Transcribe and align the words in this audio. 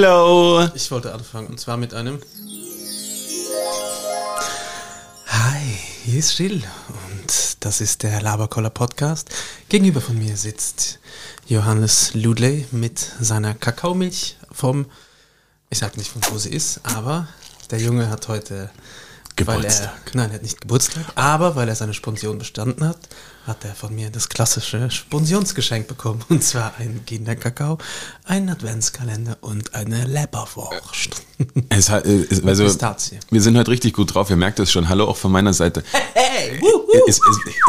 Hello! 0.00 0.64
Ich 0.76 0.92
wollte 0.92 1.12
anfangen 1.12 1.48
und 1.48 1.58
zwar 1.58 1.76
mit 1.76 1.92
einem. 1.92 2.22
Hi, 5.26 5.76
hier 6.04 6.20
ist 6.20 6.34
Still 6.34 6.62
und 7.08 7.56
das 7.58 7.80
ist 7.80 8.04
der 8.04 8.22
Laberkoller 8.22 8.70
Podcast. 8.70 9.28
Gegenüber 9.68 10.00
von 10.00 10.16
mir 10.16 10.36
sitzt 10.36 11.00
Johannes 11.48 12.14
Ludley 12.14 12.68
mit 12.70 13.00
seiner 13.20 13.54
Kakaomilch 13.54 14.36
vom, 14.52 14.86
ich 15.68 15.78
sag 15.78 15.96
nicht 15.96 16.12
von 16.12 16.22
wo 16.30 16.38
sie 16.38 16.50
ist, 16.50 16.80
aber 16.84 17.26
der 17.72 17.80
Junge 17.80 18.08
hat 18.08 18.28
heute 18.28 18.70
Geburtstag. 19.34 19.90
Weil 20.04 20.12
er, 20.12 20.16
nein, 20.16 20.30
er 20.30 20.34
hat 20.34 20.42
nicht 20.44 20.60
Geburtstag, 20.60 21.06
aber 21.16 21.56
weil 21.56 21.68
er 21.68 21.74
seine 21.74 21.92
Sponsion 21.92 22.38
bestanden 22.38 22.86
hat, 22.86 23.00
hat 23.48 23.64
er 23.64 23.74
von 23.74 23.94
mir 23.94 24.10
das 24.10 24.28
klassische 24.28 24.90
Sponsionsgeschenk 24.90 25.88
bekommen. 25.88 26.22
Und 26.28 26.44
zwar 26.44 26.74
ein 26.78 27.00
Kinderkakao, 27.06 27.78
einen 28.24 28.50
Adventskalender 28.50 29.38
und 29.40 29.74
eine 29.74 30.04
Leberwurst. 30.04 31.22
Es, 31.70 31.88
hat- 31.88 32.04
äh, 32.04 32.26
es, 32.30 32.44
also, 32.44 32.64
Pistazie. 32.64 33.18
wir 33.30 33.40
sind 33.40 33.56
heute 33.56 33.70
richtig 33.70 33.94
gut 33.94 34.14
drauf, 34.14 34.28
ihr 34.30 34.36
merkt 34.36 34.58
das 34.58 34.70
schon. 34.70 34.88
Hallo 34.88 35.06
auch 35.06 35.16
von 35.16 35.32
meiner 35.32 35.54
Seite. 35.54 35.82
Hey, 36.14 36.60
Es, 37.06 37.16
es, 37.16 37.20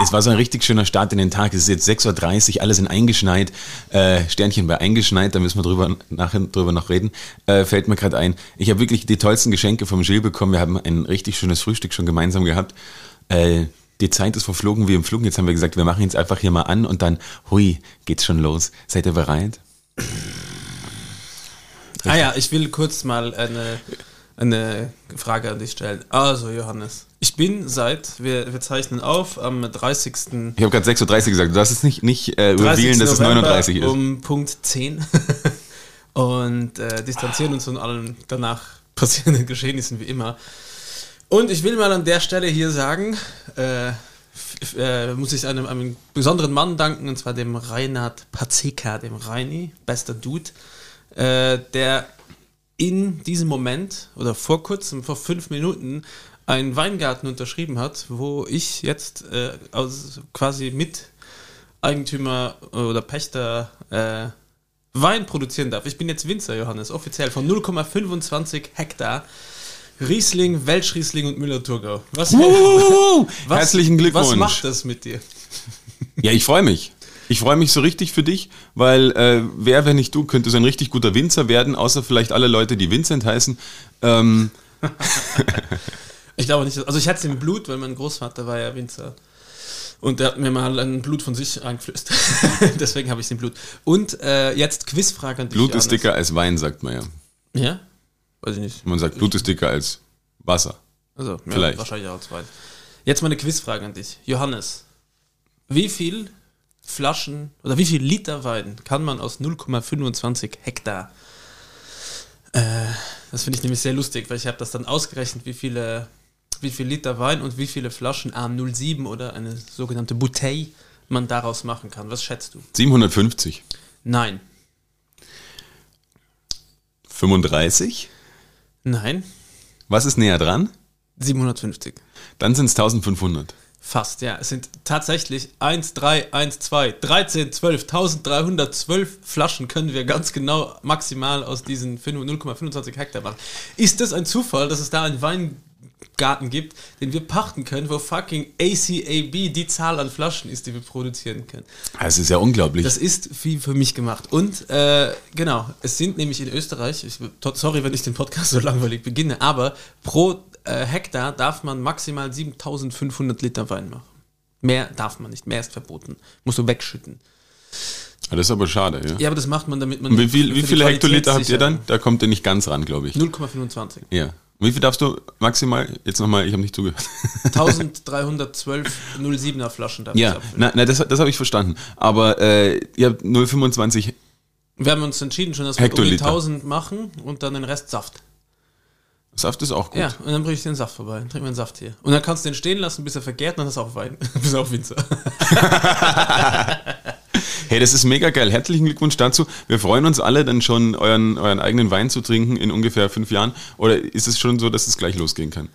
es 0.03 0.11
war 0.11 0.21
so 0.21 0.29
ein 0.31 0.35
richtig 0.35 0.63
schöner 0.63 0.85
Start 0.85 1.11
in 1.13 1.17
den 1.17 1.31
Tag. 1.31 1.53
Es 1.53 1.67
ist 1.67 1.87
jetzt 1.87 1.87
6.30 2.07 2.55
Uhr, 2.57 2.61
alle 2.61 2.73
sind 2.73 2.87
eingeschneit. 2.87 3.51
Äh, 3.89 4.27
Sternchen 4.29 4.67
bei 4.67 4.79
eingeschneit, 4.79 5.33
da 5.35 5.39
müssen 5.39 5.57
wir 5.59 5.63
drüber, 5.63 5.95
nachher 6.09 6.39
drüber 6.41 6.71
noch 6.71 6.89
reden. 6.89 7.11
Äh, 7.45 7.63
fällt 7.65 7.87
mir 7.87 7.95
gerade 7.95 8.17
ein. 8.17 8.35
Ich 8.57 8.69
habe 8.69 8.79
wirklich 8.79 9.05
die 9.05 9.17
tollsten 9.17 9.51
Geschenke 9.51 9.85
vom 9.85 10.01
Gilles 10.01 10.23
bekommen. 10.23 10.51
Wir 10.53 10.59
haben 10.59 10.77
ein 10.77 11.05
richtig 11.05 11.37
schönes 11.37 11.61
Frühstück 11.61 11.93
schon 11.93 12.05
gemeinsam 12.05 12.43
gehabt. 12.45 12.73
Äh, 13.29 13.65
die 14.01 14.09
Zeit 14.09 14.35
ist 14.35 14.43
verflogen 14.43 14.87
wie 14.87 14.95
im 14.95 15.03
Flug. 15.03 15.23
Jetzt 15.23 15.37
haben 15.37 15.47
wir 15.47 15.53
gesagt, 15.53 15.75
wir 15.75 15.83
machen 15.83 16.01
jetzt 16.03 16.15
einfach 16.15 16.39
hier 16.39 16.51
mal 16.51 16.63
an 16.63 16.85
und 16.85 17.01
dann, 17.01 17.19
hui, 17.51 17.79
geht's 18.05 18.25
schon 18.25 18.39
los. 18.39 18.71
Seid 18.87 19.05
ihr 19.05 19.13
bereit? 19.13 19.59
Ah 22.05 22.15
ja, 22.15 22.33
ich 22.35 22.51
will 22.51 22.69
kurz 22.69 23.03
mal 23.03 23.33
eine, 23.35 23.79
eine 24.37 24.93
Frage 25.15 25.51
an 25.51 25.59
dich 25.59 25.71
stellen. 25.71 26.05
Also, 26.09 26.49
Johannes, 26.49 27.07
ich 27.19 27.35
bin 27.35 27.67
seit, 27.67 28.23
wir, 28.23 28.53
wir 28.53 28.61
zeichnen 28.61 29.01
auf, 29.01 29.37
am 29.37 29.69
30. 29.69 30.15
Ich 30.55 30.63
habe 30.63 30.69
gerade 30.69 30.89
6.30 30.89 31.03
Uhr 31.03 31.29
gesagt. 31.31 31.51
Du 31.51 31.55
darfst 31.55 31.73
es 31.73 31.83
nicht, 31.83 32.01
nicht 32.01 32.37
äh, 32.37 32.51
revealen, 32.51 32.99
dass 32.99 33.11
es 33.11 33.19
November 33.19 33.41
39 33.41 33.77
ist. 33.77 33.85
Um 33.85 34.21
Punkt 34.21 34.57
10. 34.61 35.05
und 36.13 36.79
äh, 36.79 37.03
distanzieren 37.03 37.53
uns 37.53 37.65
von 37.65 37.77
allen 37.77 38.15
danach 38.29 38.61
passierenden 38.95 39.45
Geschehnissen 39.45 39.99
wie 39.99 40.05
immer. 40.05 40.37
Und 41.29 41.51
ich 41.51 41.61
will 41.61 41.75
mal 41.75 41.91
an 41.91 42.05
der 42.05 42.19
Stelle 42.21 42.47
hier 42.47 42.71
sagen, 42.71 43.15
äh, 43.55 43.89
äh, 44.75 45.13
muss 45.13 45.31
ich 45.31 45.45
einem, 45.45 45.67
einem 45.67 45.95
besonderen 46.15 46.51
Mann 46.51 46.75
danken, 46.75 47.07
und 47.07 47.17
zwar 47.17 47.33
dem 47.33 47.55
Reinhard 47.55 48.25
Pazeka, 48.31 48.97
dem 48.97 49.15
Reini, 49.15 49.71
bester 49.85 50.15
Dude, 50.15 50.49
äh, 51.15 51.59
der 51.73 52.07
in 52.77 53.23
diesem 53.23 53.47
Moment 53.47 54.09
oder 54.15 54.33
vor 54.33 54.63
kurzem, 54.63 55.03
vor 55.03 55.15
fünf 55.15 55.51
Minuten, 55.51 56.03
einen 56.47 56.75
Weingarten 56.75 57.27
unterschrieben 57.27 57.77
hat, 57.77 58.05
wo 58.09 58.47
ich 58.49 58.81
jetzt 58.81 59.23
äh, 59.31 59.51
aus 59.71 60.21
quasi 60.33 60.71
Miteigentümer 60.71 62.55
oder 62.71 63.03
Pächter 63.03 63.69
äh, 63.91 64.29
Wein 64.93 65.27
produzieren 65.27 65.69
darf. 65.69 65.85
Ich 65.85 65.99
bin 65.99 66.09
jetzt 66.09 66.27
Winzer, 66.27 66.55
Johannes, 66.55 66.89
offiziell 66.89 67.29
von 67.29 67.47
0,25 67.47 68.69
Hektar. 68.73 69.25
Riesling, 69.99 70.65
Welschriesling 70.65 71.25
und 71.27 71.37
Müller-Thurgau. 71.39 72.03
Was, 72.13 72.33
Uh, 72.33 73.27
herzlichen 73.47 73.97
Glückwunsch. 73.97 74.29
Was 74.29 74.35
macht 74.35 74.63
das 74.63 74.83
mit 74.85 75.05
dir? 75.05 75.19
Ja, 76.21 76.31
ich 76.31 76.43
freue 76.43 76.63
mich. 76.63 76.91
Ich 77.29 77.39
freue 77.39 77.55
mich 77.55 77.71
so 77.71 77.79
richtig 77.79 78.11
für 78.11 78.23
dich, 78.23 78.49
weil 78.75 79.11
äh, 79.11 79.41
wer, 79.57 79.85
wenn 79.85 79.95
nicht 79.95 80.13
du, 80.13 80.25
könnte 80.25 80.49
so 80.49 80.57
ein 80.57 80.65
richtig 80.65 80.89
guter 80.89 81.13
Winzer 81.13 81.47
werden, 81.47 81.75
außer 81.75 82.03
vielleicht 82.03 82.33
alle 82.33 82.47
Leute, 82.47 82.75
die 82.75 82.91
Vincent 82.91 83.23
heißen. 83.23 83.57
Ähm, 84.01 84.51
Ich 86.39 86.45
glaube 86.45 86.63
nicht. 86.63 86.77
Also 86.77 86.97
ich 86.97 87.07
hatte 87.09 87.19
es 87.19 87.25
im 87.25 87.37
Blut, 87.37 87.67
weil 87.67 87.77
mein 87.77 87.95
Großvater 87.95 88.47
war 88.47 88.57
ja 88.57 88.73
Winzer. 88.73 89.13
Und 89.99 90.21
der 90.21 90.27
hat 90.27 90.39
mir 90.39 90.49
mal 90.51 90.79
ein 90.79 91.01
Blut 91.01 91.21
von 91.21 91.35
sich 91.35 91.61
eingeflößt. 91.61 92.09
Deswegen 92.79 93.09
habe 93.09 93.19
ich 93.19 93.27
es 93.27 93.31
im 93.31 93.37
Blut. 93.37 93.53
Und 93.83 94.21
äh, 94.21 94.53
jetzt 94.53 94.87
Quizfrage 94.87 95.41
an 95.41 95.49
dich. 95.49 95.57
Blut 95.57 95.75
ist 95.75 95.91
dicker 95.91 96.13
als 96.13 96.33
Wein, 96.33 96.57
sagt 96.57 96.81
man 96.83 96.93
ja. 96.93 97.01
Ja? 97.61 97.79
Weiß 98.41 98.55
ich 98.55 98.61
nicht. 98.61 98.85
Man 98.85 98.99
sagt, 98.99 99.17
Blut 99.17 99.35
ist 99.35 99.47
dicker 99.47 99.69
als 99.69 99.99
Wasser. 100.39 100.79
Also, 101.15 101.33
ja, 101.33 101.39
Vielleicht. 101.45 101.77
wahrscheinlich 101.77 102.07
auch 102.07 102.21
zwei. 102.21 102.43
Jetzt 103.05 103.21
mal 103.21 103.27
eine 103.27 103.37
Quizfrage 103.37 103.85
an 103.85 103.93
dich. 103.93 104.19
Johannes, 104.25 104.85
wie 105.67 105.89
viel 105.89 106.29
Flaschen 106.81 107.51
oder 107.63 107.77
wie 107.77 107.85
viel 107.85 108.01
Liter 108.01 108.43
Wein 108.43 108.77
kann 108.83 109.03
man 109.03 109.19
aus 109.19 109.39
0,25 109.39 110.57
Hektar? 110.61 111.11
Äh, 112.53 112.85
das 113.31 113.43
finde 113.43 113.57
ich 113.57 113.63
nämlich 113.63 113.79
sehr 113.79 113.93
lustig, 113.93 114.29
weil 114.29 114.37
ich 114.37 114.47
habe 114.47 114.57
das 114.57 114.71
dann 114.71 114.85
ausgerechnet, 114.85 115.45
wie 115.45 115.53
viele, 115.53 116.07
wie 116.61 116.71
viel 116.71 116.87
Liter 116.87 117.19
Wein 117.19 117.41
und 117.41 117.57
wie 117.57 117.67
viele 117.67 117.91
Flaschen 117.91 118.33
AM07 118.33 119.05
oder 119.05 119.33
eine 119.33 119.55
sogenannte 119.55 120.15
Bouteille 120.15 120.67
man 121.09 121.27
daraus 121.27 121.63
machen 121.63 121.89
kann. 121.91 122.09
Was 122.09 122.23
schätzt 122.23 122.55
du? 122.55 122.63
750. 122.73 123.63
Nein. 124.03 124.39
35. 127.07 128.09
Nein. 128.89 129.23
Was 129.87 130.05
ist 130.05 130.17
näher 130.17 130.37
dran? 130.37 130.69
750. 131.17 131.95
Dann 132.37 132.55
sind 132.55 132.65
es 132.65 132.71
1500. 132.71 133.53
Fast, 133.81 134.21
ja. 134.21 134.37
Es 134.39 134.49
sind 134.49 134.69
tatsächlich 134.83 135.49
1, 135.59 135.93
3, 135.93 136.33
1, 136.33 136.59
2, 136.59 136.91
13, 136.91 137.51
12, 137.51 137.81
1312 137.83 139.19
Flaschen 139.23 139.67
können 139.67 139.93
wir 139.93 140.03
ganz 140.05 140.33
genau 140.33 140.75
maximal 140.81 141.43
aus 141.43 141.63
diesen 141.63 141.97
5 141.97 142.19
0,25 142.19 142.97
Hektar 142.97 143.21
machen. 143.21 143.37
Ist 143.77 144.01
das 144.01 144.11
ein 144.13 144.25
Zufall, 144.25 144.67
dass 144.67 144.79
es 144.79 144.89
da 144.89 145.03
einen 145.03 145.21
Weingarten 146.19 146.49
gibt, 146.49 146.75
den 147.01 147.13
wir 147.13 147.21
pachten 147.21 147.63
können, 147.63 147.89
wo 147.89 147.99
fucking 147.99 148.47
ACAB 148.59 149.53
die 149.53 149.67
Zahl 149.67 149.99
an 149.99 150.09
Flaschen 150.09 150.51
ist, 150.51 150.67
die 150.67 150.73
wir 150.73 150.81
produzieren 150.81 151.47
können? 151.47 151.65
Es 151.99 152.19
ist 152.19 152.29
ja 152.29 152.37
unglaublich. 152.37 152.83
Das 152.83 152.97
ist 152.97 153.43
wie 153.43 153.57
für 153.57 153.73
mich 153.73 153.95
gemacht. 153.95 154.31
Und 154.31 154.69
äh, 154.69 155.13
genau, 155.35 155.69
es 155.81 155.97
sind 155.97 156.17
nämlich 156.17 156.41
in 156.41 156.49
Österreich, 156.49 157.03
ich, 157.03 157.19
sorry, 157.53 157.83
wenn 157.83 157.93
ich 157.93 158.03
den 158.03 158.13
Podcast 158.13 158.51
so 158.51 158.59
langweilig 158.59 159.03
beginne, 159.03 159.41
aber 159.41 159.75
pro 160.03 160.43
äh, 160.65 160.85
Hektar 160.85 161.31
darf 161.31 161.63
man 161.63 161.81
maximal 161.81 162.31
7500 162.31 163.41
Liter 163.41 163.69
Wein 163.69 163.89
machen. 163.89 164.03
Mehr 164.61 164.89
darf 164.95 165.19
man 165.19 165.31
nicht, 165.31 165.47
mehr 165.47 165.61
ist 165.61 165.71
verboten. 165.71 166.17
Musst 166.43 166.57
du 166.57 166.67
wegschütten. 166.67 167.19
Das 168.29 168.39
ist 168.41 168.51
aber 168.51 168.67
schade. 168.67 169.01
Ja. 169.07 169.15
Ja, 169.17 169.27
aber 169.29 169.35
das 169.35 169.47
macht 169.47 169.69
man, 169.69 169.79
damit 169.79 170.01
man. 170.01 170.17
Wie, 170.17 170.27
viel, 170.27 170.53
wie 170.53 170.63
viele 170.63 170.85
Hektoliter 170.85 171.33
habt 171.33 171.49
ihr 171.49 171.57
dann? 171.57 171.79
Da 171.87 171.97
kommt 171.97 172.21
ihr 172.21 172.27
nicht 172.27 172.43
ganz 172.43 172.67
ran, 172.67 172.85
glaube 172.85 173.07
ich. 173.07 173.15
0,25. 173.15 174.01
Ja. 174.11 174.33
Wie 174.61 174.73
viel 174.73 174.81
darfst 174.81 174.99
du 174.99 175.15
maximal? 175.39 175.87
Jetzt 176.03 176.19
nochmal, 176.19 176.45
ich 176.45 176.51
habe 176.51 176.61
nicht 176.61 176.75
zugehört. 176.75 177.01
1312 177.45 178.93
07er 179.17 179.69
Flaschen 179.69 180.03
darf 180.03 180.15
ich 180.15 180.21
Ja, 180.21 180.35
abfüllen. 180.35 180.53
na, 180.57 180.71
na, 180.75 180.83
das, 180.85 180.97
das 180.97 181.19
habe 181.19 181.29
ich 181.29 181.37
verstanden. 181.37 181.75
Aber 181.95 182.39
äh, 182.41 182.79
ihr 182.97 183.07
habt 183.07 183.21
0,25 183.23 184.13
Wir 184.75 184.91
haben 184.91 185.01
uns 185.03 185.21
entschieden 185.21 185.53
schon, 185.53 185.63
dass 185.65 185.77
wir 185.77 185.83
um 185.85 185.89
die 185.89 185.91
Hektoliter. 185.91 186.25
1000 186.25 186.65
machen 186.65 187.09
und 187.23 187.41
dann 187.41 187.53
den 187.53 187.63
Rest 187.63 187.89
Saft. 187.89 188.21
Saft 189.35 189.61
ist 189.61 189.71
auch 189.71 189.91
gut. 189.91 189.99
Ja, 190.01 190.07
und 190.25 190.33
dann 190.33 190.43
bringe 190.43 190.55
ich 190.55 190.63
den 190.63 190.75
Saft 190.75 190.93
vorbei. 190.95 191.19
Dann 191.19 191.29
trinken 191.29 191.45
wir 191.45 191.51
den 191.51 191.55
Saft 191.55 191.77
hier. 191.77 191.93
Und 192.03 192.11
dann 192.11 192.21
kannst 192.21 192.43
du 192.43 192.49
den 192.49 192.55
stehen 192.55 192.79
lassen, 192.79 193.05
bis 193.05 193.15
er 193.15 193.21
vergärt, 193.21 193.53
und 193.53 193.59
dann 193.59 193.67
hast 193.67 193.77
du 193.77 193.81
auch 193.81 193.95
Wein. 193.95 194.17
bist 194.33 194.53
du 194.53 194.59
auch 194.59 194.69
Winzer. 194.69 194.95
Hey, 197.67 197.79
das 197.79 197.93
ist 197.93 198.03
mega 198.03 198.29
geil. 198.29 198.51
Herzlichen 198.51 198.85
Glückwunsch 198.85 199.17
dazu. 199.17 199.47
Wir 199.67 199.79
freuen 199.79 200.05
uns 200.05 200.19
alle, 200.19 200.45
dann 200.45 200.61
schon 200.61 200.95
euren, 200.95 201.37
euren 201.37 201.59
eigenen 201.59 201.91
Wein 201.91 202.09
zu 202.09 202.21
trinken 202.21 202.55
in 202.57 202.71
ungefähr 202.71 203.09
fünf 203.09 203.31
Jahren. 203.31 203.53
Oder 203.77 203.97
ist 203.97 204.27
es 204.27 204.39
schon 204.39 204.59
so, 204.59 204.69
dass 204.69 204.87
es 204.87 204.97
gleich 204.97 205.15
losgehen 205.15 205.49
kann? 205.49 205.69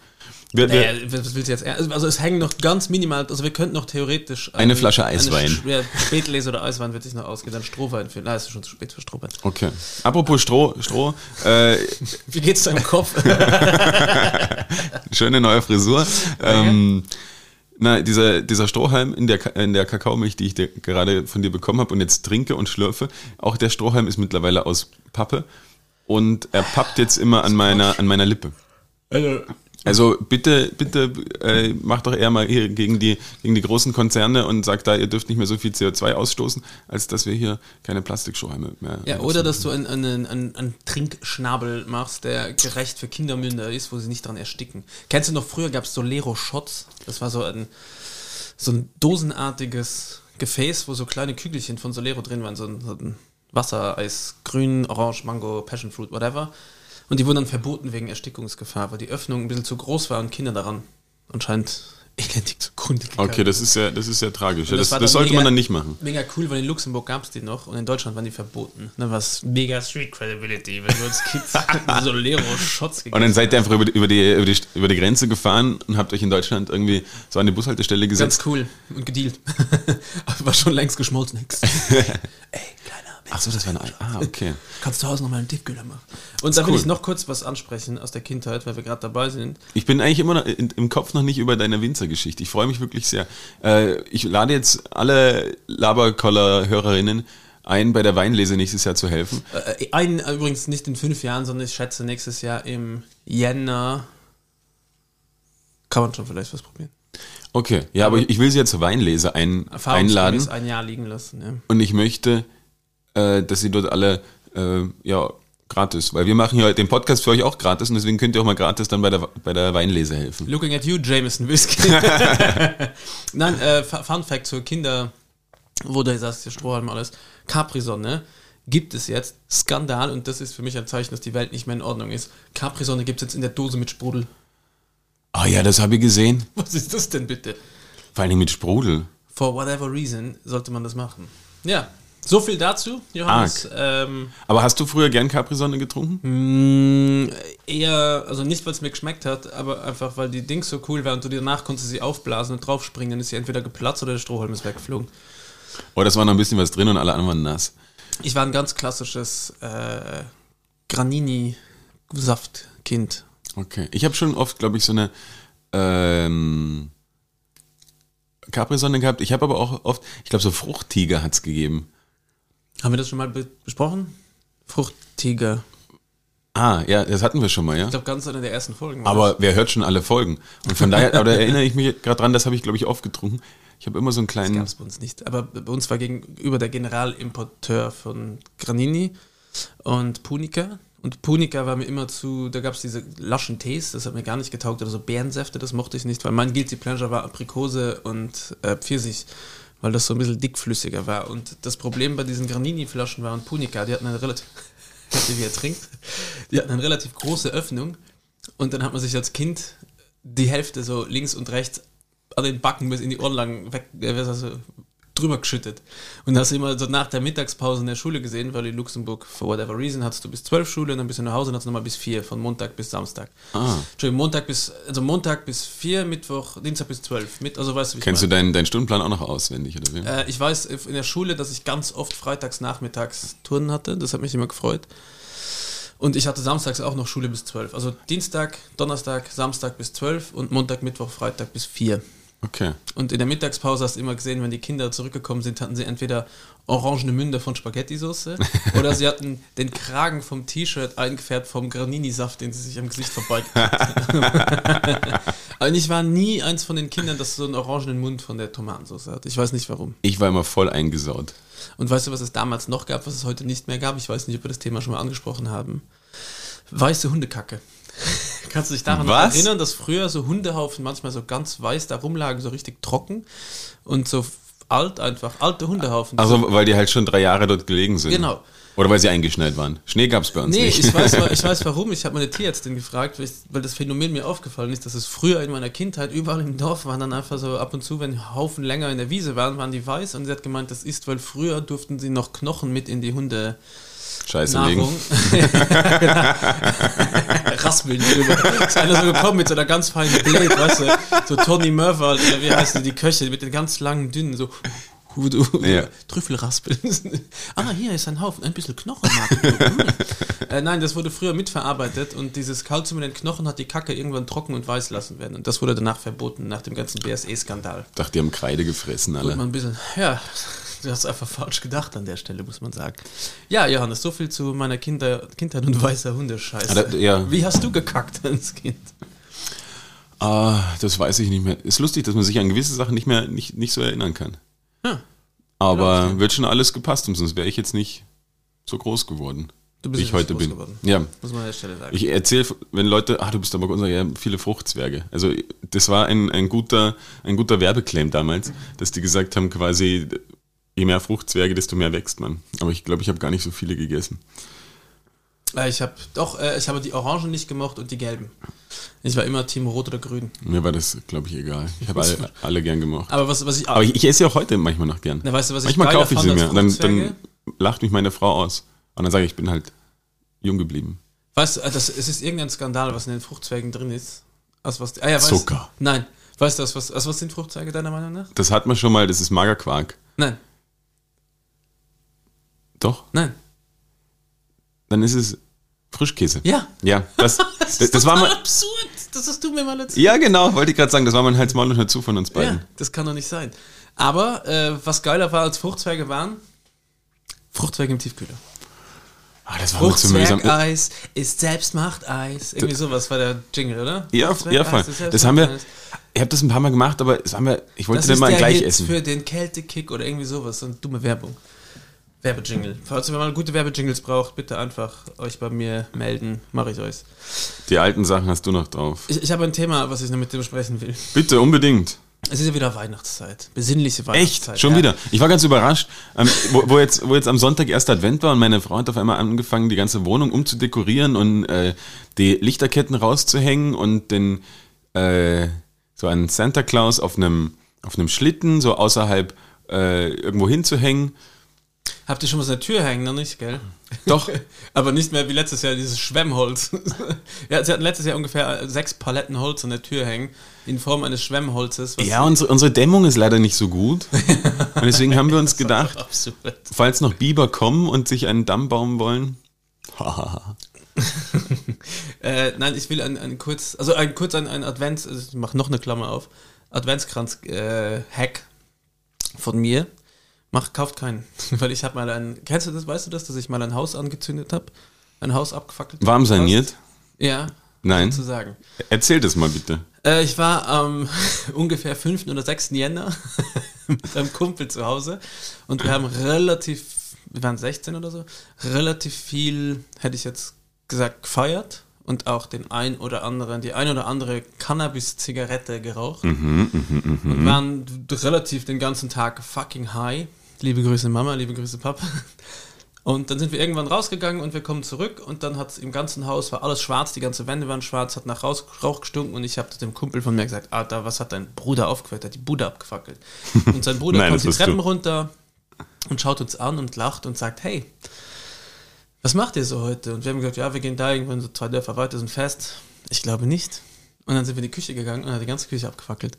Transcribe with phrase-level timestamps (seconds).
[0.56, 1.66] Wir, wir, Naja, was willst du jetzt?
[1.66, 4.52] Also es hängen noch ganz minimal, also wir könnten noch theoretisch...
[4.54, 5.58] Eine Flasche Eiswein.
[5.64, 8.06] Eine, ja, Spätlese oder Eiswein wird sich noch ausgehen, dann Strohwein.
[8.24, 9.30] Ah, es ist schon zu spät für Strohwein.
[9.42, 9.70] okay.
[10.04, 11.12] Apropos Stroh, Stroh,
[11.44, 11.76] äh,
[12.28, 13.12] Wie geht's deinem Kopf?
[15.10, 16.06] schöne neue Frisur.
[16.40, 17.02] Ähm,
[17.78, 21.80] na, dieser, dieser Strohhalm in der, in der Kakaomilch, die ich gerade von dir bekommen
[21.80, 25.44] habe und jetzt trinke und schlürfe, auch der Strohhalm ist mittlerweile aus Pappe
[26.06, 28.52] und er pappt jetzt immer an meiner, an meiner Lippe.
[29.10, 29.40] also,
[29.84, 34.46] Also bitte, bitte äh, macht doch eher mal hier gegen die, gegen die großen Konzerne
[34.46, 37.60] und sagt da, ihr dürft nicht mehr so viel CO2 ausstoßen, als dass wir hier
[37.82, 42.98] keine Plastikstrohhalme mehr ja, oder dass du einen, einen, einen, einen Trinkschnabel machst, der gerecht
[42.98, 44.84] für Kindermünder ist, wo sie nicht dran ersticken.
[45.10, 46.86] Kennst du noch, früher gab es Solero-Shots.
[47.04, 47.66] Das war so ein,
[48.56, 52.56] so ein dosenartiges Gefäß, wo so kleine Kügelchen von Solero drin waren.
[52.56, 53.16] So ein, so ein
[53.52, 56.52] Wassereis, grün, orange, Mango, Passion Fruit, whatever.
[57.08, 60.20] Und die wurden dann verboten wegen Erstickungsgefahr, weil die Öffnung ein bisschen zu groß war
[60.20, 60.82] und Kinder daran
[61.32, 61.82] anscheinend
[62.16, 64.70] elendig zugrunde gegangen Okay, das ist ja, das ist ja tragisch.
[64.70, 65.98] Und Das, das, dann sollte mega- man dann nicht machen.
[66.00, 68.92] Mega cool, weil in Luxemburg gab es die noch und in Deutschland waren die verboten.
[68.96, 71.52] Dann war es mega Street Credibility, wenn wir uns Kids
[72.04, 74.94] so Lero-Shots Und dann seid ihr einfach über die, über, die, über, die, über die
[74.96, 78.38] Grenze gefahren und habt euch in Deutschland irgendwie so an die Bushaltestelle gesetzt.
[78.38, 79.40] Ganz cool und gedealt.
[80.26, 81.40] Aber war schon längst geschmolzen.
[81.40, 81.62] Nix.
[82.52, 82.60] Ey,
[83.30, 83.92] Ach so, das war ein.
[83.98, 84.54] Ah, okay.
[84.82, 86.00] kannst zu Hause noch mal einen Tiefkühler machen.
[86.42, 86.80] Und da will cool.
[86.80, 89.58] ich noch kurz was ansprechen aus der Kindheit, weil wir gerade dabei sind.
[89.72, 92.42] Ich bin eigentlich immer noch in, im Kopf noch nicht über deine Winzergeschichte.
[92.42, 93.26] Ich freue mich wirklich sehr.
[93.62, 97.24] Äh, ich lade jetzt alle Laberkoller-Hörerinnen
[97.64, 99.42] ein, bei der Weinlese nächstes Jahr zu helfen.
[99.52, 104.06] Äh, ein, äh, übrigens nicht in fünf Jahren, sondern ich schätze nächstes Jahr im Jänner.
[105.88, 106.90] Kann man schon vielleicht was probieren.
[107.52, 110.48] Okay, ja, aber ich, ich will sie ja zur Weinlese ein, einladen.
[110.48, 111.40] Ein Jahr liegen lassen.
[111.40, 111.54] Ja.
[111.68, 112.44] Und ich möchte,
[113.14, 114.22] äh, dass sie dort alle,
[114.54, 115.30] äh, ja,
[115.68, 118.40] gratis, weil wir machen ja den Podcast für euch auch gratis und deswegen könnt ihr
[118.42, 120.46] auch mal gratis dann bei der, bei der Weinlese helfen.
[120.46, 121.88] Looking at you, Jameson Whisky.
[123.32, 125.12] Nein, äh, Fu- Fun Fact zur Kinder,
[125.84, 127.12] wo da saß der Strohhalm alles.
[127.46, 128.22] Capri-Sonne
[128.66, 129.36] gibt es jetzt.
[129.50, 132.10] Skandal und das ist für mich ein Zeichen, dass die Welt nicht mehr in Ordnung
[132.10, 132.30] ist.
[132.54, 134.26] Capri-Sonne gibt es jetzt in der Dose mit Sprudel.
[135.32, 136.44] Ah ja, das habe ich gesehen.
[136.54, 137.56] Was ist das denn bitte?
[138.12, 139.06] Vor allem mit Sprudel.
[139.34, 141.26] For whatever reason sollte man das machen.
[141.64, 141.88] Ja,
[142.26, 143.68] so viel dazu, Johannes.
[143.74, 147.26] Ähm, Aber hast du früher gern Capri-Sonne getrunken?
[147.26, 147.32] mh,
[147.66, 151.04] eher, also nicht, weil es mir geschmeckt hat, aber einfach, weil die Dings so cool
[151.04, 154.02] waren und du dir danach konntest sie aufblasen und draufspringen, dann ist sie entweder geplatzt
[154.02, 155.08] oder der Strohhalm ist weggeflogen.
[155.94, 157.74] Oh, das war noch ein bisschen was drin und alle anderen waren nass.
[158.22, 160.22] Ich war ein ganz klassisches äh,
[160.88, 163.24] Granini-Saftkind.
[163.56, 163.88] Okay.
[163.92, 165.10] Ich habe schon oft, glaube ich, so eine
[165.72, 166.90] ähm,
[168.50, 169.20] Capri-Sonne gehabt.
[169.20, 171.88] Ich habe aber auch oft, ich glaube, so Fruchttiger hat es gegeben.
[172.84, 174.14] Haben wir das schon mal be besprochen?
[174.66, 175.64] Fruchttiger.
[176.52, 177.84] Ah, ja, das hatten wir schon mal, ja.
[177.84, 179.04] Ich glaube, ganz eine der ersten Folgen.
[179.04, 180.38] war Aber wer hört schon alle Folgen?
[180.68, 182.86] Und von daher, aber da erinnere ich mich gerade dran, das habe ich, glaube ich,
[182.86, 183.40] oft getrunken.
[183.80, 184.56] Ich habe immer so einen das kleinen.
[184.56, 185.26] gab es bei uns nicht.
[185.26, 189.14] Aber bei uns war gegenüber der Generalimporteur von Granini
[189.82, 190.78] und Punica.
[191.00, 194.22] Und Punica war mir immer zu, da gab es diese laschen Tees, das hat mir
[194.22, 197.24] gar nicht getaugt, oder so Beerensäfte, das mochte ich nicht, weil mein Guilty Pleasure war
[197.24, 199.26] Aprikose und äh, Pfirsich,
[199.84, 201.28] weil das so ein bisschen dickflüssiger war.
[201.28, 204.46] Und das Problem bei diesen Granini-Flaschen war und Punica, die hatten eine relativ,
[205.28, 205.90] wie er trinkt,
[206.50, 207.98] die hatten eine relativ große Öffnung
[208.56, 209.74] und dann hat man sich als Kind
[210.22, 211.82] die Hälfte so links und rechts
[212.34, 214.46] an den Backen bis in die Ohren lang weg, heißt,
[215.14, 215.80] drüber geschüttet.
[216.26, 219.48] Und hast immer so nach der Mittagspause in der Schule gesehen, weil in Luxemburg, for
[219.48, 221.66] whatever reason, hattest du bis zwölf Schule und dann bist du nach Hause und hast
[221.66, 223.30] nochmal bis vier, von Montag bis Samstag.
[223.52, 223.76] Ah.
[223.92, 227.40] Entschuldigung, Montag bis, also Montag bis vier, Mittwoch, Dienstag bis zwölf.
[227.40, 230.00] Mit, also weißt du, Kennst du deinen, deinen Stundenplan auch noch auswendig, oder wie?
[230.00, 233.96] Äh, ich weiß in der Schule, dass ich ganz oft freitags nachmittags Turnen hatte.
[233.96, 234.88] Das hat mich immer gefreut.
[235.98, 237.72] Und ich hatte samstags auch noch Schule bis 12.
[237.72, 242.02] Also Dienstag, Donnerstag, Samstag bis 12 und Montag, Mittwoch, Freitag bis 4.
[242.44, 242.72] Okay.
[242.94, 245.84] Und in der Mittagspause hast du immer gesehen, wenn die Kinder zurückgekommen sind, hatten sie
[245.84, 246.26] entweder
[246.66, 248.38] orangene Münder von Spaghetti-Soße
[248.78, 253.10] oder sie hatten den Kragen vom T-Shirt eingefärbt vom Granini-Saft, den sie sich am Gesicht
[253.10, 254.24] vorbeigekriegt haben.
[255.58, 258.52] Aber ich war nie eins von den Kindern, das so einen orangenen Mund von der
[258.52, 259.26] Tomatensauce hat.
[259.26, 259.94] Ich weiß nicht warum.
[260.02, 261.34] Ich war immer voll eingesaut.
[261.78, 263.96] Und weißt du, was es damals noch gab, was es heute nicht mehr gab?
[263.96, 265.82] Ich weiß nicht, ob wir das Thema schon mal angesprochen haben.
[266.70, 267.60] Weiße Hundekacke.
[268.50, 269.34] Kannst du dich daran Was?
[269.34, 273.24] erinnern, dass früher so Hundehaufen manchmal so ganz weiß da rumlagen, so richtig trocken
[273.84, 274.24] und so
[274.68, 276.18] alt einfach, alte Hundehaufen.
[276.18, 278.12] Also, weil die halt schon drei Jahre dort gelegen sind.
[278.12, 278.42] Genau.
[278.76, 279.78] Oder weil sie eingeschneit waren.
[279.84, 280.80] Schnee gab es bei uns Nee, nicht.
[280.80, 281.92] ich weiß, ich weiß warum.
[281.92, 283.20] Ich habe meine Tierärztin gefragt,
[283.50, 286.84] weil das Phänomen mir aufgefallen ist, dass es früher in meiner Kindheit überall im Dorf
[286.84, 289.70] waren dann einfach so ab und zu, wenn Haufen länger in der Wiese waren, waren
[289.70, 292.88] die weiß und sie hat gemeint, das ist, weil früher durften sie noch Knochen mit
[292.88, 293.56] in die Hunde
[294.26, 294.94] Scheiße Nahrung.
[295.32, 295.48] legen.
[297.58, 298.66] Raspeln drüber.
[298.66, 302.42] Ist einer so gekommen mit so einer ganz feinen Blade, weißt du, so Tony Murphy,
[302.42, 304.50] wie heißt die, die Köche, mit den ganz langen, dünnen, so
[305.16, 305.88] du, Ja.
[306.08, 306.78] Trüffelraspeln.
[307.56, 309.44] ah, hier ist ein Haufen, ein bisschen Knochenmark.
[310.50, 313.92] äh, nein, das wurde früher mitverarbeitet und dieses Kalzium in den Knochen hat die Kacke
[313.92, 315.34] irgendwann trocken und weiß lassen werden.
[315.34, 317.86] Und das wurde danach verboten, nach dem ganzen BSE-Skandal.
[317.94, 319.34] Dachte, die haben Kreide gefressen, alle.
[319.34, 320.20] ein bisschen, ja,
[320.82, 322.96] du hast einfach falsch gedacht an der Stelle, muss man sagen.
[323.48, 326.88] Ja, Johannes, so viel zu meiner Kinder, Kindheit und weißer Hundescheiße.
[326.88, 327.30] Ah, ja.
[327.30, 328.76] Wie hast du gekackt als Kind?
[330.18, 331.62] Ah, das weiß ich nicht mehr.
[331.64, 334.36] Ist lustig, dass man sich an gewisse Sachen nicht mehr nicht, nicht so erinnern kann.
[334.84, 335.02] Ja,
[335.58, 338.04] Aber wird schon alles gepasst, und sonst wäre ich jetzt nicht
[338.66, 339.48] so groß geworden,
[339.82, 340.50] Du wie bist ich heute bin.
[340.50, 340.78] geworden.
[340.82, 341.94] Ja, muss man an der Stelle sagen.
[341.94, 345.04] ich erzähle, wenn Leute, ah, du bist aber unser, ja, viele Fruchtzwerge.
[345.10, 345.32] Also
[345.70, 350.08] das war ein, ein guter, ein guter Werbeclaim damals, dass die gesagt haben, quasi,
[350.76, 352.42] je mehr Fruchtzwerge, desto mehr wächst man.
[352.60, 354.18] Aber ich glaube, ich habe gar nicht so viele gegessen.
[355.68, 358.30] Ich habe doch, äh, ich habe die Orangen nicht gemocht und die gelben.
[359.02, 360.30] Ich war immer Team Rot oder Grün.
[360.42, 361.68] Mir war das, glaube ich, egal.
[361.80, 363.12] Ich habe alle, alle gern gemocht.
[363.12, 365.20] Aber was, was ich Aber ich, ich esse sie auch heute manchmal noch gern.
[365.22, 366.48] Na, weißt du, was ich manchmal geiler kaufe ich sie mir.
[366.52, 367.16] Dann, dann
[367.58, 368.64] lacht mich meine Frau aus.
[368.94, 369.72] Und dann sage ich, ich bin halt
[370.40, 370.98] jung geblieben.
[371.34, 374.22] Weißt du, das, es ist irgendein Skandal, was in den Fruchtzwergen drin ist.
[374.62, 375.70] Aus was, ah, ja, weißt, Zucker.
[375.78, 376.06] Nein.
[376.38, 378.32] Weißt du, aus was, aus was sind Fruchtzwerge deiner Meinung nach?
[378.34, 379.96] Das hat man schon mal, das ist Magerquark.
[380.16, 380.38] Nein,
[382.80, 383.04] Doch?
[383.12, 383.34] nein.
[384.88, 385.38] Dann ist es
[385.94, 386.40] Frischkäse.
[386.44, 386.66] Ja.
[386.82, 388.36] Ja, das, das, das war total mal.
[388.38, 388.70] absurd.
[389.12, 390.04] Das hast du mir mal erzählt.
[390.04, 392.16] Ja, genau, wollte ich gerade sagen, das war mein Hals, Maul und Hör zu von
[392.18, 392.58] uns beiden.
[392.58, 393.50] Ja, das kann doch nicht sein.
[393.96, 396.36] Aber äh, was geiler war als Fruchtzwerge waren,
[397.52, 398.34] Fruchtzwerge im Tiefkühler.
[399.44, 400.40] Ah, das war mir zu mühsam.
[400.40, 402.54] Fruchtzwergeis ist Selbstmacht-Eis.
[402.54, 404.08] Irgendwie sowas war der Jingle, oder?
[404.10, 404.84] Ja, ja, voll.
[405.10, 405.58] Das haben wir,
[406.14, 408.14] ich habe das ein paar Mal gemacht, aber das haben wir, ich wollte Das den
[408.14, 408.86] ist mal gleich Hit essen.
[408.86, 410.58] für den Kältekick oder irgendwie sowas.
[410.60, 411.36] So eine dumme Werbung.
[412.24, 412.76] Werbejingle.
[412.84, 416.40] Falls ihr mal gute Werbejingles braucht, bitte einfach euch bei mir melden.
[416.52, 416.96] Mache ich euch.
[417.68, 419.04] Die alten Sachen hast du noch drauf.
[419.08, 420.94] Ich, ich habe ein Thema, was ich noch mit dir besprechen will.
[421.12, 421.98] Bitte, unbedingt.
[422.30, 423.50] Es ist ja wieder Weihnachtszeit.
[423.52, 424.08] Besinnliche Echt?
[424.08, 424.58] Weihnachtszeit.
[424.58, 424.78] Schon ja.
[424.78, 424.94] wieder.
[425.10, 428.32] Ich war ganz überrascht, ähm, wo, wo, jetzt, wo jetzt am Sonntag erst Advent war
[428.32, 431.74] und meine Frau hat auf einmal angefangen, die ganze Wohnung umzudekorieren und äh,
[432.16, 434.42] die Lichterketten rauszuhängen und den
[434.94, 435.48] äh,
[435.94, 439.34] so einen Santa Claus auf einem auf einem Schlitten so außerhalb
[439.70, 441.12] äh, irgendwo hinzuhängen.
[442.06, 443.02] Habt ihr schon was an der Tür hängen?
[443.04, 443.60] Noch nicht, gell?
[444.06, 444.28] Doch.
[444.74, 446.70] Aber nicht mehr wie letztes Jahr dieses Schwemmholz.
[447.48, 450.30] ja, sie hatten letztes Jahr ungefähr sechs Paletten Holz an der Tür hängen,
[450.66, 451.96] in Form eines Schwemmholzes.
[452.00, 454.06] Ja, unsere, unsere Dämmung ist leider nicht so gut.
[454.74, 455.96] Und deswegen haben wir uns gedacht,
[456.70, 459.36] falls noch Biber kommen und sich einen Damm bauen wollen.
[462.20, 465.34] Äh, nein, ich will ein, ein kurz, also ein kurz ein, ein Advents, also ich
[465.34, 466.30] mache noch eine Klammer auf,
[466.70, 468.42] Adventskranz-Hack
[469.38, 469.86] von mir.
[470.54, 473.34] Mach, kauft keinen, weil ich habe mal ein, kennst du das, weißt du das, dass
[473.34, 474.66] ich mal ein Haus angezündet habe?
[475.18, 476.06] Ein Haus abgefackelt.
[476.06, 476.76] Warm saniert?
[477.18, 477.48] Ja,
[477.82, 478.12] Nein.
[478.12, 478.54] sozusagen.
[478.88, 479.80] Erzähl das mal bitte.
[480.06, 481.08] Äh, ich war am
[481.54, 482.28] ungefähr 5.
[482.28, 482.70] oder 6.
[482.70, 483.12] Jänner
[483.88, 485.18] mit einem Kumpel zu Hause
[485.66, 486.84] und wir haben relativ,
[487.30, 488.24] wir waren 16 oder so,
[488.62, 490.54] relativ viel, hätte ich jetzt
[490.86, 497.44] gesagt, gefeiert und auch den ein oder anderen, die ein oder andere Cannabis-Zigarette geraucht und
[497.44, 500.28] waren relativ den ganzen Tag fucking high.
[500.64, 502.06] Liebe Grüße Mama, liebe Grüße Papa.
[503.02, 506.26] Und dann sind wir irgendwann rausgegangen und wir kommen zurück und dann hat im ganzen
[506.26, 509.44] Haus war alles schwarz, die ganze Wände waren schwarz, hat nach Raus, Rauch gestunken und
[509.44, 511.94] ich habe dem Kumpel von mir gesagt, Alter, was hat dein Bruder?
[512.10, 513.20] Der hat die Bude abgefackelt.
[513.66, 514.82] Und sein Bruder Nein, kommt die Treppen du.
[514.82, 515.28] runter
[516.08, 517.84] und schaut uns an und lacht und sagt, hey,
[519.20, 520.14] was macht ihr so heute?
[520.14, 522.76] Und wir haben gesagt, ja, wir gehen da irgendwann so zwei Dörfer weiter, ein Fest.
[523.10, 523.82] Ich glaube nicht.
[524.24, 526.38] Und dann sind wir in die Küche gegangen und hat die ganze Küche abgefackelt.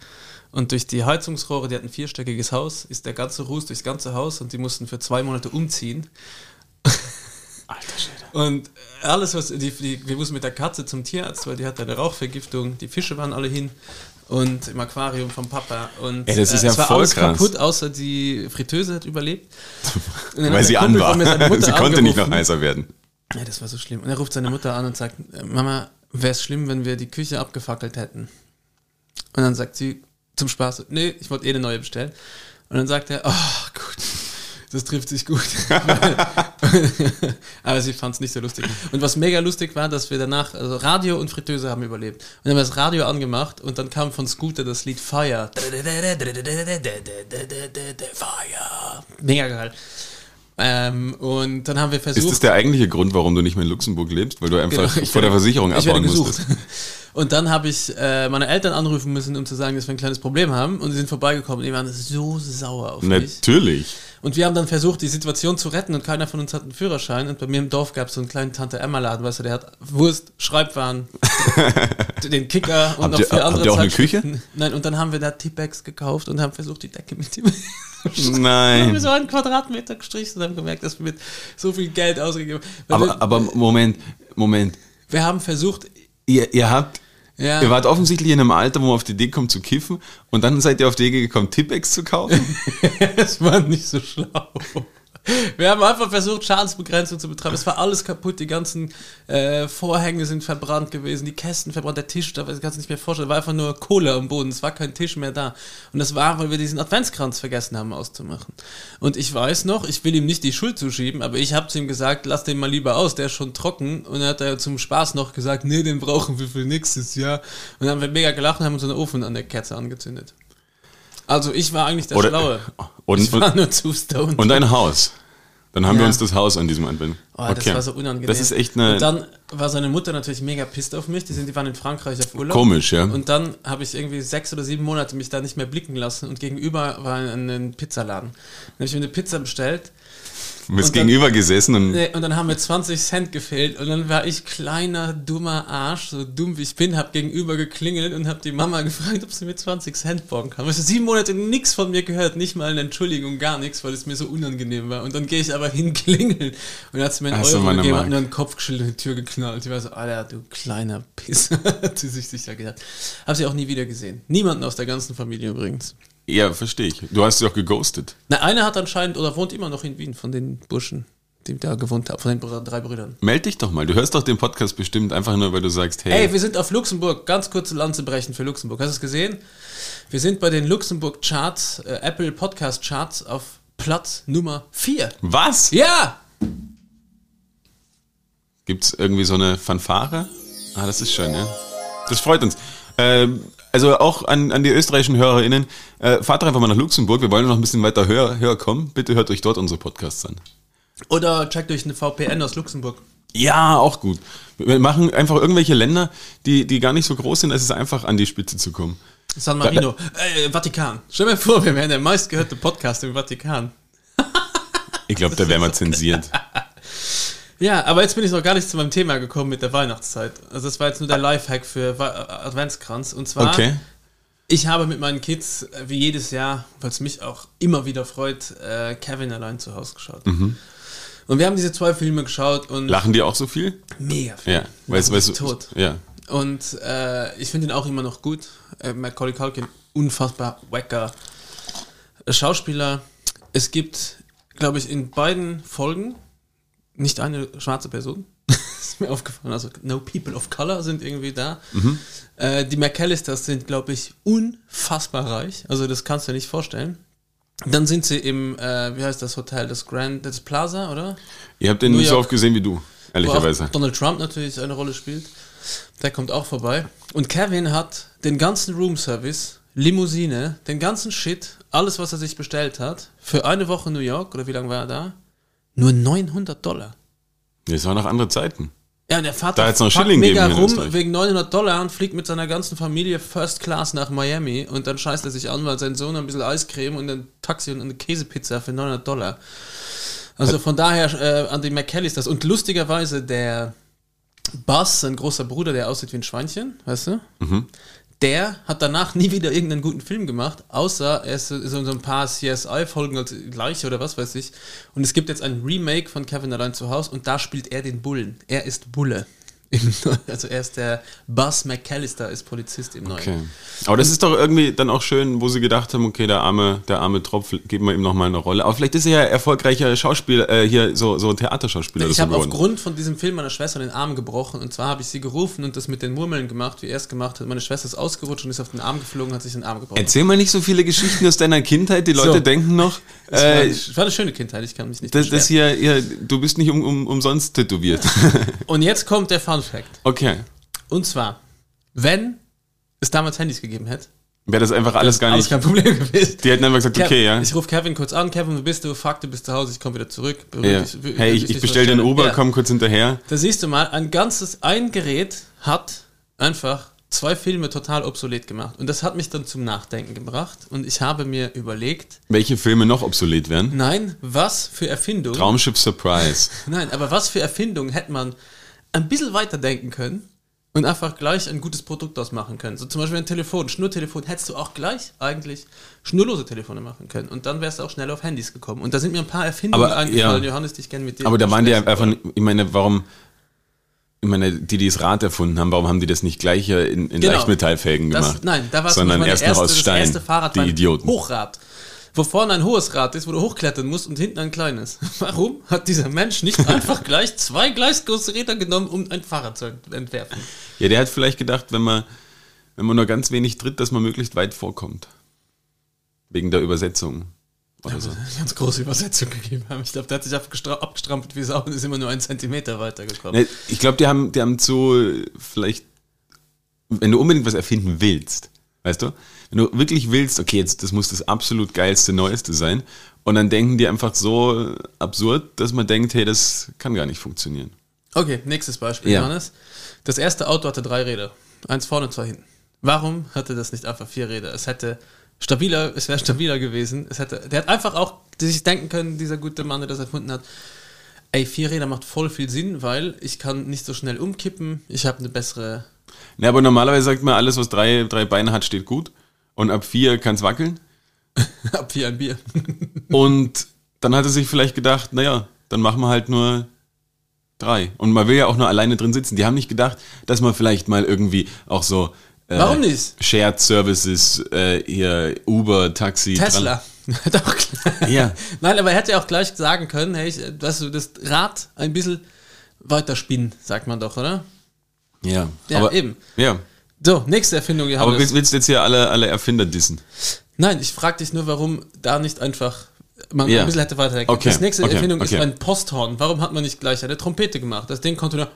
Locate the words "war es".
388.84-388.96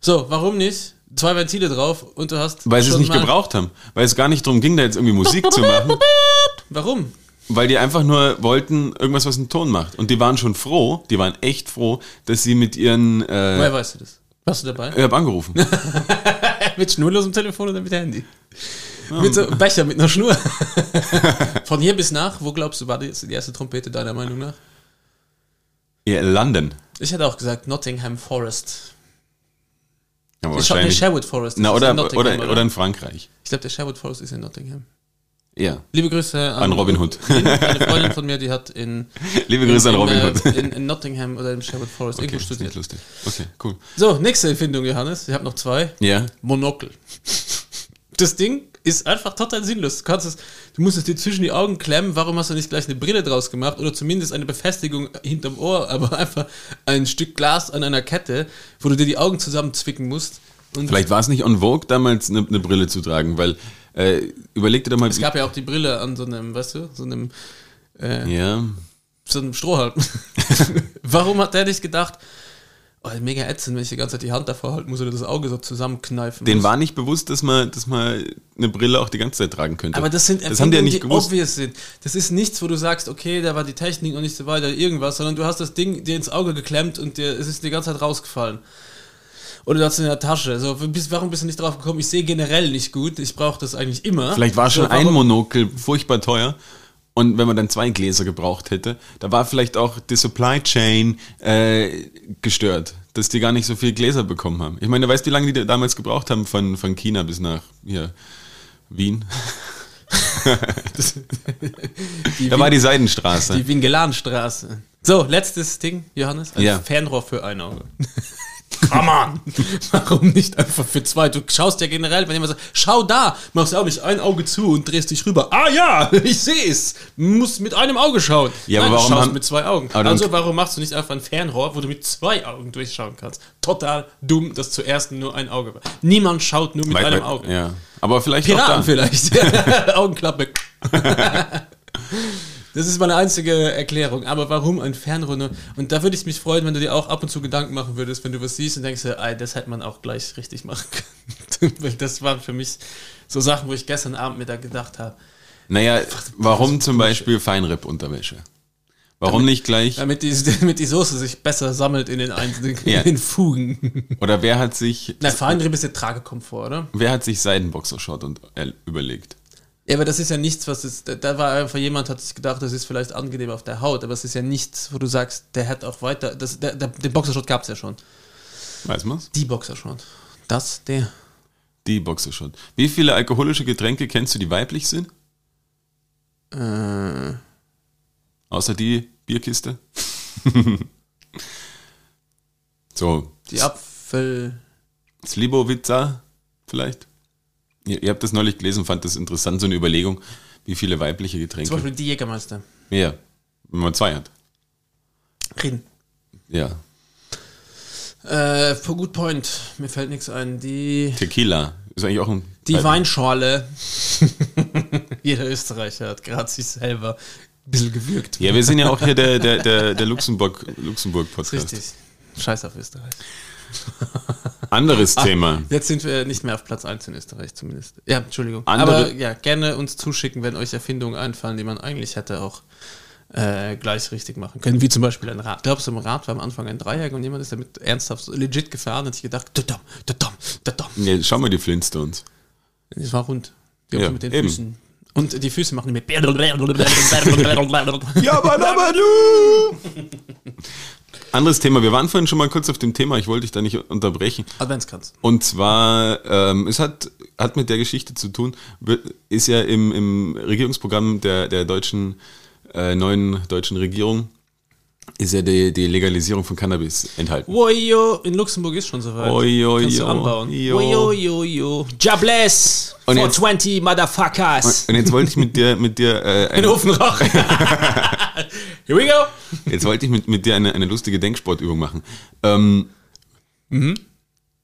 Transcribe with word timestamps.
So, 0.00 0.26
warum 0.28 0.56
nicht? 0.58 0.94
Zwei 1.14 1.34
Ventile 1.36 1.68
drauf 1.68 2.02
und 2.14 2.30
du 2.32 2.38
hast. 2.38 2.60
Weil 2.70 2.82
sie 2.82 2.90
es 2.90 2.98
nicht 2.98 3.12
gebraucht 3.12 3.54
haben. 3.54 3.70
Weil 3.94 4.04
es 4.04 4.14
gar 4.14 4.28
nicht 4.28 4.46
darum 4.46 4.60
ging, 4.60 4.76
da 4.76 4.82
jetzt 4.82 4.96
irgendwie 4.96 5.14
Musik 5.14 5.50
zu 5.52 5.60
machen. 5.60 5.94
Warum? 6.68 7.12
Weil 7.48 7.68
die 7.68 7.78
einfach 7.78 8.02
nur 8.02 8.42
wollten 8.42 8.92
irgendwas, 8.98 9.24
was 9.24 9.36
einen 9.36 9.48
Ton 9.48 9.70
macht. 9.70 9.98
Und 9.98 10.10
die 10.10 10.18
waren 10.18 10.36
schon 10.36 10.54
froh, 10.54 11.04
die 11.10 11.18
waren 11.18 11.34
echt 11.42 11.70
froh, 11.70 12.00
dass 12.24 12.42
sie 12.42 12.54
mit 12.56 12.76
ihren... 12.76 13.22
Äh, 13.22 13.58
Woher 13.58 13.72
weißt 13.72 13.94
du 13.94 13.98
das? 14.00 14.18
Warst 14.46 14.62
du 14.62 14.68
dabei? 14.68 14.90
ich 14.96 15.02
hab 15.02 15.12
angerufen. 15.12 15.54
mit 16.76 16.92
schnurlosem 16.92 17.32
Telefon 17.32 17.68
oder 17.68 17.80
mit 17.80 17.92
Handy? 17.92 18.24
Mit 19.10 19.34
so 19.34 19.44
einem 19.46 19.58
Becher 19.58 19.84
mit 19.84 19.98
einer 19.98 20.08
Schnur. 20.08 20.34
Von 21.64 21.80
hier 21.80 21.96
bis 21.96 22.12
nach, 22.12 22.40
wo 22.40 22.52
glaubst 22.52 22.80
du, 22.80 22.86
war 22.86 22.98
die, 22.98 23.10
die 23.10 23.34
erste 23.34 23.52
Trompete 23.52 23.90
deiner 23.90 24.14
Meinung 24.14 24.38
nach? 24.38 24.54
ja, 26.06 26.20
London. 26.20 26.72
Ich 27.00 27.12
hätte 27.12 27.26
auch 27.26 27.36
gesagt 27.36 27.66
Nottingham 27.66 28.16
Forest. 28.16 28.94
Ja, 28.94 30.30
Ich 30.34 30.40
glaube, 30.40 30.56
wahrscheinlich. 30.56 30.96
Sherwood 30.96 31.24
Forest. 31.24 31.58
Na, 31.58 31.70
ist 31.70 31.74
oder, 31.74 31.90
in 31.90 31.96
Nottingham, 31.96 32.38
oder, 32.38 32.50
oder 32.52 32.62
in 32.62 32.70
Frankreich. 32.70 33.28
Ich 33.42 33.50
glaube, 33.50 33.62
der 33.62 33.68
Sherwood 33.68 33.98
Forest 33.98 34.22
ist 34.22 34.30
in 34.30 34.40
Nottingham. 34.40 34.84
Ja. 35.58 35.82
Liebe 35.92 36.10
Grüße 36.10 36.38
an, 36.38 36.64
An 36.64 36.72
Robin 36.72 36.98
Hood. 36.98 37.18
Eine 37.30 37.56
Freundin 37.80 38.12
von 38.12 38.26
mir, 38.26 38.36
die 38.36 38.50
hat 38.50 38.68
in, 38.70 39.06
Liebe 39.48 39.66
Grüße 39.66 39.88
an 39.88 39.94
in, 39.94 40.00
Robin 40.00 40.18
äh, 40.18 40.24
Hood. 40.26 40.44
in, 40.54 40.72
in 40.72 40.86
Nottingham 40.86 41.36
oder 41.38 41.54
in 41.54 41.62
Sherwood 41.62 41.88
Forest 41.88 42.18
Okay, 42.18 42.26
irgendwo 42.26 42.44
studiert. 42.44 42.74
lustig. 42.74 42.98
Okay, 43.24 43.44
cool. 43.64 43.74
So, 43.96 44.18
nächste 44.18 44.48
Erfindung, 44.50 44.84
Johannes. 44.84 45.28
Ich 45.28 45.34
habe 45.34 45.44
noch 45.44 45.54
zwei. 45.54 45.90
Ja. 46.00 46.26
Monokel. 46.42 46.90
Das 48.18 48.36
Ding 48.36 48.64
ist 48.84 49.06
einfach 49.06 49.34
total 49.34 49.64
sinnlos. 49.64 49.98
Du, 49.98 50.04
kannst 50.04 50.26
es, 50.26 50.36
du 50.74 50.82
musst 50.82 50.98
es 50.98 51.04
dir 51.04 51.16
zwischen 51.16 51.42
die 51.42 51.52
Augen 51.52 51.78
klemmen. 51.78 52.16
Warum 52.16 52.38
hast 52.38 52.50
du 52.50 52.54
nicht 52.54 52.68
gleich 52.68 52.84
eine 52.84 52.94
Brille 52.94 53.22
draus 53.22 53.50
gemacht 53.50 53.78
oder 53.78 53.94
zumindest 53.94 54.34
eine 54.34 54.44
Befestigung 54.44 55.08
hinterm 55.22 55.58
Ohr, 55.58 55.88
aber 55.88 56.12
einfach 56.18 56.46
ein 56.84 57.06
Stück 57.06 57.34
Glas 57.34 57.70
an 57.70 57.82
einer 57.82 58.02
Kette, 58.02 58.46
wo 58.80 58.90
du 58.90 58.96
dir 58.96 59.06
die 59.06 59.16
Augen 59.16 59.38
zusammenzwicken 59.38 60.06
musst. 60.06 60.40
Vielleicht 60.74 61.08
war 61.08 61.20
es 61.20 61.28
nicht 61.28 61.42
on 61.42 61.60
vogue, 61.60 61.86
damals 61.88 62.28
eine, 62.28 62.46
eine 62.46 62.60
Brille 62.60 62.86
zu 62.86 63.00
tragen, 63.00 63.38
weil 63.38 63.56
äh, 63.96 64.32
überleg 64.54 64.84
dir 64.84 64.90
doch 64.90 64.98
mal. 64.98 65.08
es 65.08 65.18
gab 65.18 65.34
ja 65.34 65.44
auch 65.44 65.52
die 65.52 65.62
Brille 65.62 66.00
an 66.00 66.16
so 66.16 66.24
einem, 66.26 66.54
weißt 66.54 66.74
du, 66.76 66.90
so 66.92 67.02
einem, 67.02 67.30
äh, 67.98 68.30
ja. 68.30 68.62
so 69.24 69.38
einem 69.40 69.54
Strohhalm. 69.54 69.94
Warum 71.02 71.38
hat 71.38 71.54
der 71.54 71.64
nicht 71.64 71.80
gedacht, 71.80 72.18
oh, 73.02 73.10
mega 73.22 73.44
ätzend, 73.48 73.74
wenn 73.74 73.82
ich 73.82 73.88
die 73.88 73.96
ganze 73.96 74.12
Zeit 74.12 74.22
die 74.22 74.32
Hand 74.32 74.48
davor 74.50 74.74
halten 74.74 74.90
muss 74.90 75.00
oder 75.00 75.10
das 75.10 75.22
Auge 75.22 75.48
so 75.48 75.56
zusammenkneifen 75.56 76.44
Den 76.44 76.58
muss. 76.58 76.64
war 76.64 76.76
nicht 76.76 76.94
bewusst, 76.94 77.30
dass 77.30 77.42
man, 77.42 77.70
dass 77.70 77.86
man 77.86 78.22
eine 78.58 78.68
Brille 78.68 79.00
auch 79.00 79.08
die 79.08 79.18
ganze 79.18 79.38
Zeit 79.38 79.52
tragen 79.52 79.78
könnte. 79.78 79.96
Aber 79.96 80.10
das 80.10 80.26
sind 80.26 80.44
das 80.44 80.60
haben 80.60 80.70
die 80.70 80.76
ja 80.76 80.82
nicht 80.82 80.96
die 80.96 81.00
gewusst. 81.00 81.28
obvious 81.28 81.54
sind. 81.54 81.74
Das 82.02 82.14
ist 82.14 82.30
nichts, 82.30 82.60
wo 82.60 82.66
du 82.66 82.76
sagst, 82.76 83.08
okay, 83.08 83.40
da 83.40 83.54
war 83.54 83.64
die 83.64 83.72
Technik 83.72 84.12
noch 84.12 84.20
nicht 84.20 84.36
so 84.36 84.44
weiter, 84.44 84.68
irgendwas, 84.68 85.16
sondern 85.16 85.36
du 85.36 85.44
hast 85.44 85.58
das 85.58 85.72
Ding 85.72 86.04
dir 86.04 86.16
ins 86.16 86.28
Auge 86.28 86.52
geklemmt 86.52 86.98
und 86.98 87.16
dir, 87.16 87.38
es 87.38 87.46
ist 87.46 87.62
die 87.62 87.70
ganze 87.70 87.92
Zeit 87.92 88.02
rausgefallen. 88.02 88.58
Oder 89.66 89.80
du 89.80 89.84
hast 89.84 89.94
es 89.94 89.98
in 89.98 90.04
der 90.06 90.20
Tasche. 90.20 90.58
So, 90.60 90.74
bist, 90.76 91.10
warum 91.10 91.28
bist 91.28 91.42
du 91.42 91.46
nicht 91.46 91.60
drauf 91.60 91.76
gekommen? 91.78 91.98
Ich 91.98 92.06
sehe 92.06 92.22
generell 92.22 92.70
nicht 92.70 92.92
gut. 92.92 93.18
Ich 93.18 93.34
brauche 93.34 93.58
das 93.60 93.74
eigentlich 93.74 94.04
immer. 94.04 94.32
Vielleicht 94.32 94.56
war 94.56 94.70
schon 94.70 94.84
so, 94.84 94.90
ein 94.90 95.06
Monokel 95.12 95.68
furchtbar 95.76 96.20
teuer. 96.20 96.54
Und 97.14 97.36
wenn 97.36 97.46
man 97.48 97.56
dann 97.56 97.68
zwei 97.68 97.90
Gläser 97.90 98.24
gebraucht 98.24 98.70
hätte, 98.70 98.96
da 99.18 99.32
war 99.32 99.44
vielleicht 99.44 99.76
auch 99.76 99.98
die 99.98 100.16
Supply 100.16 100.60
Chain 100.60 101.18
äh, 101.40 102.04
gestört, 102.42 102.94
dass 103.14 103.28
die 103.28 103.40
gar 103.40 103.52
nicht 103.52 103.66
so 103.66 103.74
viel 103.74 103.92
Gläser 103.92 104.22
bekommen 104.22 104.62
haben. 104.62 104.76
Ich 104.80 104.88
meine, 104.88 105.06
du 105.06 105.12
weißt, 105.12 105.26
wie 105.26 105.30
lange 105.30 105.52
die 105.52 105.66
damals 105.66 105.96
gebraucht 105.96 106.30
haben 106.30 106.46
von, 106.46 106.76
von 106.76 106.94
China 106.94 107.22
bis 107.24 107.40
nach 107.40 107.62
hier 107.84 108.12
Wien? 108.88 109.24
Da 112.48 112.58
war 112.58 112.70
die 112.70 112.78
Seidenstraße. 112.78 113.56
die 113.56 113.66
Wingelanstraße. 113.66 114.80
So, 115.02 115.24
letztes 115.24 115.80
Ding, 115.80 116.04
Johannes. 116.14 116.54
Ein 116.54 116.62
Ja. 116.62 116.78
Fernrohr 116.78 117.22
für 117.22 117.42
ein 117.42 117.60
Auge. 117.60 117.84
Come 118.90 119.10
on! 119.10 119.40
Warum 119.92 120.28
nicht 120.30 120.58
einfach 120.58 120.84
für 120.84 121.02
zwei? 121.02 121.28
Du 121.28 121.40
schaust 121.48 121.80
ja 121.80 121.86
generell, 121.86 122.26
wenn 122.28 122.34
jemand 122.34 122.50
sagt, 122.50 122.60
schau 122.72 123.02
da, 123.02 123.36
machst 123.52 123.72
du 123.72 123.76
auch 123.78 123.84
nicht 123.84 124.00
ein 124.00 124.20
Auge 124.20 124.44
zu 124.44 124.70
und 124.72 124.90
drehst 124.90 125.10
dich 125.10 125.24
rüber. 125.26 125.48
Ah 125.52 125.68
ja, 125.68 126.10
ich 126.24 126.38
sehe 126.40 126.70
es. 126.70 126.94
Muss 127.16 127.60
mit 127.60 127.74
einem 127.74 127.96
Auge 127.96 128.20
schauen. 128.20 128.52
Ja, 128.66 128.80
Nein, 128.80 128.88
aber 128.92 128.96
warum 128.96 129.08
du 129.10 129.14
schaust 129.14 129.26
haben- 129.28 129.34
mit 129.34 129.44
zwei 129.44 129.64
Augen. 129.66 129.88
Dann- 129.92 130.06
Also 130.06 130.30
warum 130.32 130.56
machst 130.56 130.76
du 130.76 130.80
nicht 130.80 130.92
einfach 130.92 131.10
ein 131.14 131.20
Fernrohr, 131.20 131.74
wo 131.74 131.80
du 131.80 131.88
mit 131.88 132.04
zwei 132.06 132.46
Augen 132.46 132.72
durchschauen 132.72 133.16
kannst? 133.16 133.40
Total 133.60 134.06
dumm, 134.22 134.54
dass 134.54 134.70
zuerst 134.70 135.12
nur 135.12 135.34
ein 135.34 135.48
Auge 135.48 135.74
war. 135.74 135.80
Niemand 136.02 136.42
schaut 136.42 136.76
nur 136.76 136.86
mit 136.86 136.94
Weit- 136.96 137.04
einem 137.06 137.20
weit- 137.20 137.28
Auge. 137.28 137.52
Ja. 137.52 137.70
Aber 138.00 138.20
vielleicht 138.20 138.46
Piraten 138.46 138.72
auch 138.72 138.76
da. 138.76 138.82
vielleicht. 138.82 139.32
Augenklappe. 139.96 140.48
Das 142.76 142.86
ist 142.86 142.98
meine 142.98 143.14
einzige 143.16 143.72
Erklärung. 143.72 144.24
Aber 144.26 144.50
warum 144.50 144.80
ein 144.80 144.92
Fernrohr? 144.92 145.36
nur? 145.36 145.50
Und 145.76 145.92
da 145.92 146.02
würde 146.02 146.14
ich 146.14 146.26
mich 146.26 146.38
freuen, 146.40 146.66
wenn 146.66 146.74
du 146.74 146.80
dir 146.80 146.94
auch 146.94 147.08
ab 147.08 147.22
und 147.22 147.30
zu 147.30 147.40
Gedanken 147.40 147.72
machen 147.72 147.96
würdest, 147.96 148.22
wenn 148.22 148.32
du 148.32 148.40
was 148.42 148.56
siehst 148.56 148.76
und 148.76 148.82
denkst, 148.82 149.02
ey, 149.06 149.34
das 149.34 149.54
hätte 149.54 149.70
man 149.70 149.80
auch 149.80 150.02
gleich 150.02 150.36
richtig 150.36 150.64
machen 150.66 150.86
können. 151.58 151.72
Weil 151.80 151.92
das 151.94 152.20
waren 152.20 152.38
für 152.38 152.52
mich 152.52 152.78
so 153.28 153.40
Sachen, 153.40 153.68
wo 153.68 153.72
ich 153.72 153.86
gestern 153.86 154.14
Abend 154.14 154.38
mir 154.38 154.44
da 154.44 154.56
gedacht 154.56 154.98
habe. 154.98 155.16
Naja, 155.68 156.02
warum 156.36 156.82
zum 156.82 156.98
Beispiel 156.98 157.40
Feinripp-Unterwäsche? 157.40 158.36
Warum 159.18 159.46
nicht 159.46 159.64
gleich? 159.64 159.96
Damit 159.96 160.22
die, 160.22 160.34
damit 160.60 160.78
die 160.78 160.84
Soße 160.84 161.16
sich 161.16 161.42
besser 161.42 161.72
sammelt 161.72 162.10
in 162.10 162.18
den 162.18 162.30
einzelnen 162.30 162.76
Ja. 162.84 162.98
in 162.98 163.04
den 163.04 163.18
Fugen. 163.18 164.06
Oder 164.20 164.42
wer 164.42 164.58
hat 164.58 164.74
sich, 164.74 165.16
Na, 165.20 165.30
Feinripp 165.30 165.72
ist 165.72 165.82
der 165.82 165.94
Tragekomfort, 165.94 166.66
oder? 166.66 166.88
wer 166.92 167.10
hat 167.10 167.24
sich 167.24 167.40
Seidenboxershort 167.40 168.22
und 168.22 168.42
äh, 168.54 168.72
überlegt? 168.84 169.36
Ja, 169.88 169.94
aber 169.94 170.04
das 170.04 170.18
ist 170.18 170.30
ja 170.30 170.36
nichts, 170.36 170.66
was 170.66 170.84
ist. 170.84 171.08
Da, 171.08 171.38
war 171.38 171.52
einfach 171.52 171.78
jemand, 171.78 172.08
hat 172.08 172.20
sich 172.20 172.34
gedacht, 172.34 172.60
das 172.60 172.72
ist 172.72 172.86
vielleicht 172.86 173.12
angenehm 173.12 173.50
auf 173.50 173.62
der 173.62 173.80
Haut, 173.80 174.02
aber 174.02 174.12
es 174.12 174.24
ist 174.24 174.34
ja 174.34 174.42
nichts, 174.42 174.92
wo 174.92 174.98
du 174.98 175.06
sagst, 175.06 175.46
der 175.54 175.68
hat 175.68 175.84
auch 175.84 176.02
weiter. 176.02 176.34
Das, 176.34 176.58
der, 176.58 176.74
der, 176.74 176.88
den 176.88 177.12
Boxershot 177.12 177.46
gab 177.46 177.62
es 177.62 177.68
ja 177.68 177.76
schon. 177.76 177.94
Weiß 178.84 179.04
man's? 179.04 179.30
Die 179.30 179.44
Boxershot. 179.44 180.02
Das, 180.48 180.82
der. 180.84 181.12
Die 181.86 182.00
Boxershort. 182.00 182.56
Wie 182.74 182.88
viele 182.88 183.14
alkoholische 183.14 183.64
Getränke 183.64 184.08
kennst 184.08 184.34
du, 184.34 184.40
die 184.40 184.50
weiblich 184.50 184.88
sind? 184.88 185.08
Äh, 186.50 187.34
Außer 188.48 188.74
die 188.74 189.08
Bierkiste? 189.26 189.78
so, 192.94 193.32
die 193.50 193.60
Apfel. 193.60 194.58
Slibowitza 195.24 196.22
vielleicht? 196.66 197.06
Ihr, 197.86 198.02
ihr 198.02 198.10
habt 198.10 198.22
das 198.22 198.32
neulich 198.32 198.58
gelesen, 198.58 198.84
fand 198.84 199.04
das 199.04 199.16
interessant, 199.16 199.60
so 199.60 199.66
eine 199.66 199.74
Überlegung, 199.76 200.20
wie 200.64 200.74
viele 200.74 200.98
weibliche 201.00 201.38
Getränke. 201.38 201.68
Zum 201.68 201.76
Beispiel 201.76 201.92
die 201.92 202.06
Jägermeister. 202.06 202.62
Ja, 202.90 203.14
wenn 203.68 203.80
man 203.80 203.94
zwei 203.94 204.14
hat. 204.14 204.30
Reden. 205.62 205.82
Ja, 206.48 206.70
Äh, 208.24 208.74
for 208.74 208.96
good 208.96 209.12
point. 209.12 209.48
Mir 209.78 209.88
fällt 209.88 210.10
nichts 210.10 210.28
ein. 210.28 210.58
Die. 210.58 211.14
Tequila 211.16 211.74
ist 211.94 212.04
eigentlich 212.04 212.18
auch 212.20 212.28
ein... 212.28 212.42
Die 212.66 212.82
Weinschorle. 212.82 213.68
Jeder 215.22 215.48
Österreicher 215.48 216.08
hat 216.08 216.24
gerade 216.24 216.50
sich 216.50 216.66
selber 216.66 217.16
ein 217.66 217.70
bisschen 217.70 217.92
gewürgt. 217.92 218.40
Ja, 218.40 218.52
wir 218.52 218.64
sind 218.64 218.78
ja 218.80 218.90
auch 218.90 218.98
hier 219.00 219.14
der, 219.14 219.38
der, 219.38 219.62
der, 219.62 219.94
der 219.94 220.06
Luxemburg, 220.06 220.66
Luxemburg-Podcast. 220.76 221.72
Richtig. 221.72 221.92
Scheiß 222.36 222.64
auf 222.64 222.76
Österreich. 222.76 223.14
Anderes 224.70 225.14
Thema. 225.14 225.62
Jetzt 225.70 225.88
sind 225.88 226.04
wir 226.04 226.24
nicht 226.24 226.44
mehr 226.44 226.54
auf 226.54 226.64
Platz 226.64 226.84
1 226.84 227.08
in 227.08 227.14
Österreich 227.14 227.54
zumindest. 227.54 227.96
Ja, 228.06 228.18
Entschuldigung. 228.18 228.62
Andere- 228.66 228.96
Aber 229.06 229.12
ja, 229.12 229.34
gerne 229.34 229.76
uns 229.76 229.96
zuschicken, 229.96 230.42
wenn 230.42 230.56
euch 230.56 230.72
Erfindungen 230.72 231.16
einfallen, 231.18 231.56
die 231.56 231.64
man 231.64 231.78
eigentlich 231.78 232.16
hätte 232.16 232.40
auch 232.40 232.62
äh, 233.32 233.76
gleich 233.76 234.12
richtig 234.12 234.36
machen 234.36 234.60
können. 234.60 234.80
Wie 234.80 234.88
zum 234.88 235.02
Beispiel 235.02 235.28
ein 235.30 235.40
Rad. 235.40 235.62
Glaubst 235.64 235.86
du, 235.86 235.90
im 235.90 235.98
Rad 235.98 236.28
war 236.28 236.34
am 236.34 236.40
Anfang 236.40 236.66
ein 236.68 236.78
Dreieck 236.78 237.12
und 237.12 237.22
jemand 237.24 237.42
ist 237.42 237.50
damit 237.52 237.78
ernsthaft 237.78 238.28
legit 238.28 238.70
gefahren 238.70 239.00
und 239.00 239.06
hat 239.06 239.14
sich 239.14 239.22
gedacht, 239.22 239.46
dadam, 239.54 239.80
dadam, 240.06 240.32
dadam. 240.64 240.86
Ja, 240.96 241.20
schau 241.22 241.38
mal 241.38 241.48
die 241.50 241.58
Flintstones. 241.58 242.24
Es 242.90 243.12
war 243.12 243.24
rund. 243.24 243.52
Die 243.92 243.96
Ja, 243.96 244.10
mit 244.10 244.22
den 244.22 244.32
eben. 244.32 244.48
Füßen. 244.48 244.76
Und 245.14 245.42
die 245.42 245.50
Füße 245.50 245.74
machen 245.74 245.92
mit. 245.92 246.04
Ja, 246.10 246.20
aber 248.42 248.92
du! 248.92 249.76
Anderes 251.36 251.60
Thema. 251.60 251.82
Wir 251.82 251.92
waren 251.92 252.08
vorhin 252.08 252.26
schon 252.26 252.38
mal 252.38 252.48
kurz 252.48 252.68
auf 252.70 252.78
dem 252.78 252.94
Thema. 252.94 253.18
Ich 253.18 253.26
wollte 253.28 253.42
dich 253.42 253.50
da 253.52 253.62
nicht 253.62 253.76
unterbrechen. 253.90 254.44
Adventskranz. 254.58 255.12
Und 255.20 255.44
zwar, 255.44 256.18
ähm, 256.24 256.66
es 256.66 256.78
hat, 256.78 257.10
hat 257.38 257.56
mit 257.56 257.68
der 257.70 257.78
Geschichte 257.78 258.14
zu 258.14 258.28
tun, 258.28 258.56
ist 259.28 259.46
ja 259.48 259.60
im, 259.60 259.92
im 259.92 260.36
Regierungsprogramm 260.36 261.20
der, 261.20 261.48
der 261.48 261.64
deutschen, 261.64 262.16
äh, 262.74 262.94
neuen 262.94 263.40
deutschen 263.48 263.76
Regierung, 263.76 264.28
ist 265.18 265.32
ja 265.32 265.40
die, 265.42 265.72
die 265.72 265.86
Legalisierung 265.86 266.42
von 266.44 266.56
Cannabis 266.56 267.08
enthalten. 267.16 267.50
Wojo, 267.52 268.16
in 268.24 268.34
Luxemburg 268.34 268.74
ist 268.74 268.88
schon 268.88 269.00
soweit. 269.00 269.30
Oi, 269.30 269.64
Kannst 269.82 269.98
du 270.00 270.06
anbauen. 270.06 270.50
jo. 270.52 270.76
Wojo, 270.78 271.12
jo, 271.12 271.42
jo. 271.44 271.86
Jobless. 272.00 272.94
Und 273.06 273.16
jetzt- 273.16 273.36
420 273.36 273.82
Motherfuckers. 273.82 274.86
Und 274.88 274.94
jetzt 274.96 275.12
wollte 275.12 275.30
ich 275.30 275.36
mit 275.36 275.56
dir, 275.56 275.76
mit 275.76 275.96
dir, 275.98 276.22
äh, 276.24 276.44
In 276.46 276.50
eine, 276.52 276.70
Ofenrach. 276.72 277.20
Here 278.86 278.98
we 278.98 279.06
go. 279.06 279.70
jetzt 279.70 279.84
wollte 279.84 280.06
ich 280.06 280.12
mit, 280.12 280.28
mit 280.28 280.46
dir 280.46 280.56
eine, 280.56 280.74
eine 280.74 280.84
lustige 280.86 281.18
Denksportübung 281.18 281.78
machen. 281.78 282.02
Ähm, 282.42 282.90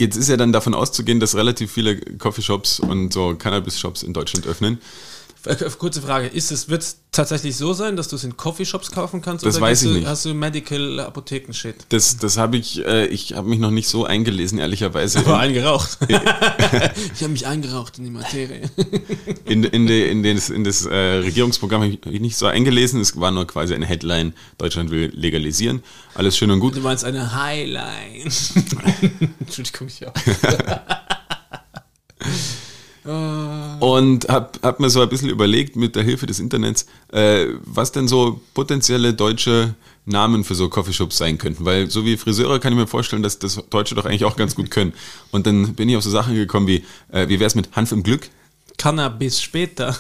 Jetzt 0.02 0.16
ist 0.16 0.28
ja 0.28 0.36
dann 0.36 0.52
davon 0.52 0.74
auszugehen, 0.74 1.20
dass 1.20 1.36
relativ 1.36 1.70
viele 1.70 1.96
Coffeeshops 1.96 2.80
und 2.80 3.12
so 3.12 3.36
Cannabis-Shops 3.36 4.02
in 4.02 4.12
Deutschland 4.12 4.46
öffnen. 4.48 4.78
Äh, 5.44 5.56
Kurze 5.78 6.00
Frage, 6.00 6.28
ist 6.28 6.52
es, 6.52 6.68
wird 6.68 6.82
es 6.82 7.00
tatsächlich 7.10 7.56
so 7.56 7.72
sein, 7.72 7.96
dass 7.96 8.08
du 8.08 8.16
es 8.16 8.24
in 8.24 8.36
Coffeeshops 8.36 8.92
kaufen 8.92 9.22
kannst? 9.22 9.44
Das 9.44 9.56
oder 9.56 9.66
weiß 9.66 9.82
ich 9.82 9.88
du, 9.88 9.94
nicht. 9.96 10.06
Hast 10.06 10.24
du 10.24 10.34
Medical 10.34 11.00
Apotheken-Shit? 11.00 11.86
Das, 11.88 12.16
das 12.16 12.36
habe 12.36 12.56
ich, 12.56 12.84
äh, 12.86 13.06
ich 13.06 13.34
habe 13.34 13.48
mich 13.48 13.58
noch 13.58 13.72
nicht 13.72 13.88
so 13.88 14.04
eingelesen, 14.04 14.58
ehrlicherweise. 14.58 15.18
Aber 15.18 15.38
eingeraucht. 15.38 15.98
ich 16.08 17.22
habe 17.22 17.28
mich 17.30 17.46
eingeraucht 17.46 17.98
in 17.98 18.04
die 18.04 18.10
Materie. 18.10 18.70
In, 19.44 19.64
in, 19.64 19.86
de, 19.86 20.10
in, 20.10 20.22
das, 20.22 20.48
in 20.48 20.62
das 20.62 20.86
äh, 20.86 20.94
Regierungsprogramm 20.94 21.82
habe 21.82 21.92
ich 21.92 22.04
mich 22.04 22.20
nicht 22.20 22.36
so 22.36 22.46
eingelesen. 22.46 23.00
Es 23.00 23.18
war 23.18 23.32
nur 23.32 23.46
quasi 23.46 23.74
eine 23.74 23.86
Headline, 23.86 24.34
Deutschland 24.58 24.90
will 24.90 25.10
legalisieren. 25.14 25.82
Alles 26.14 26.36
schön 26.36 26.50
und 26.52 26.60
gut. 26.60 26.76
Du 26.76 26.80
meinst 26.80 27.04
eine 27.04 27.34
Highline. 27.34 28.22
Entschuldigung, 29.40 29.88
ich 29.88 30.06
auch. 30.06 30.12
Und 33.82 34.28
habe 34.28 34.60
hab 34.62 34.78
mir 34.78 34.90
so 34.90 35.00
ein 35.00 35.08
bisschen 35.08 35.28
überlegt, 35.28 35.74
mit 35.74 35.96
der 35.96 36.04
Hilfe 36.04 36.26
des 36.26 36.38
Internets, 36.38 36.86
äh, 37.10 37.46
was 37.64 37.90
denn 37.90 38.06
so 38.06 38.40
potenzielle 38.54 39.12
deutsche 39.12 39.74
Namen 40.04 40.44
für 40.44 40.54
so 40.54 40.68
Coffeeshops 40.68 41.18
sein 41.18 41.36
könnten. 41.36 41.64
Weil 41.64 41.90
so 41.90 42.04
wie 42.04 42.16
Friseure 42.16 42.60
kann 42.60 42.72
ich 42.72 42.78
mir 42.78 42.86
vorstellen, 42.86 43.24
dass 43.24 43.40
das 43.40 43.60
Deutsche 43.70 43.96
doch 43.96 44.04
eigentlich 44.04 44.24
auch 44.24 44.36
ganz 44.36 44.54
gut 44.54 44.70
können. 44.70 44.92
Und 45.32 45.48
dann 45.48 45.74
bin 45.74 45.88
ich 45.88 45.96
auf 45.96 46.04
so 46.04 46.10
Sachen 46.10 46.36
gekommen 46.36 46.68
wie, 46.68 46.84
äh, 47.10 47.26
wie 47.26 47.40
wäre 47.40 47.48
es 47.48 47.56
mit 47.56 47.74
Hanf 47.74 47.90
im 47.90 48.04
Glück? 48.04 48.30
Cannabis 48.78 49.42
später. 49.42 49.96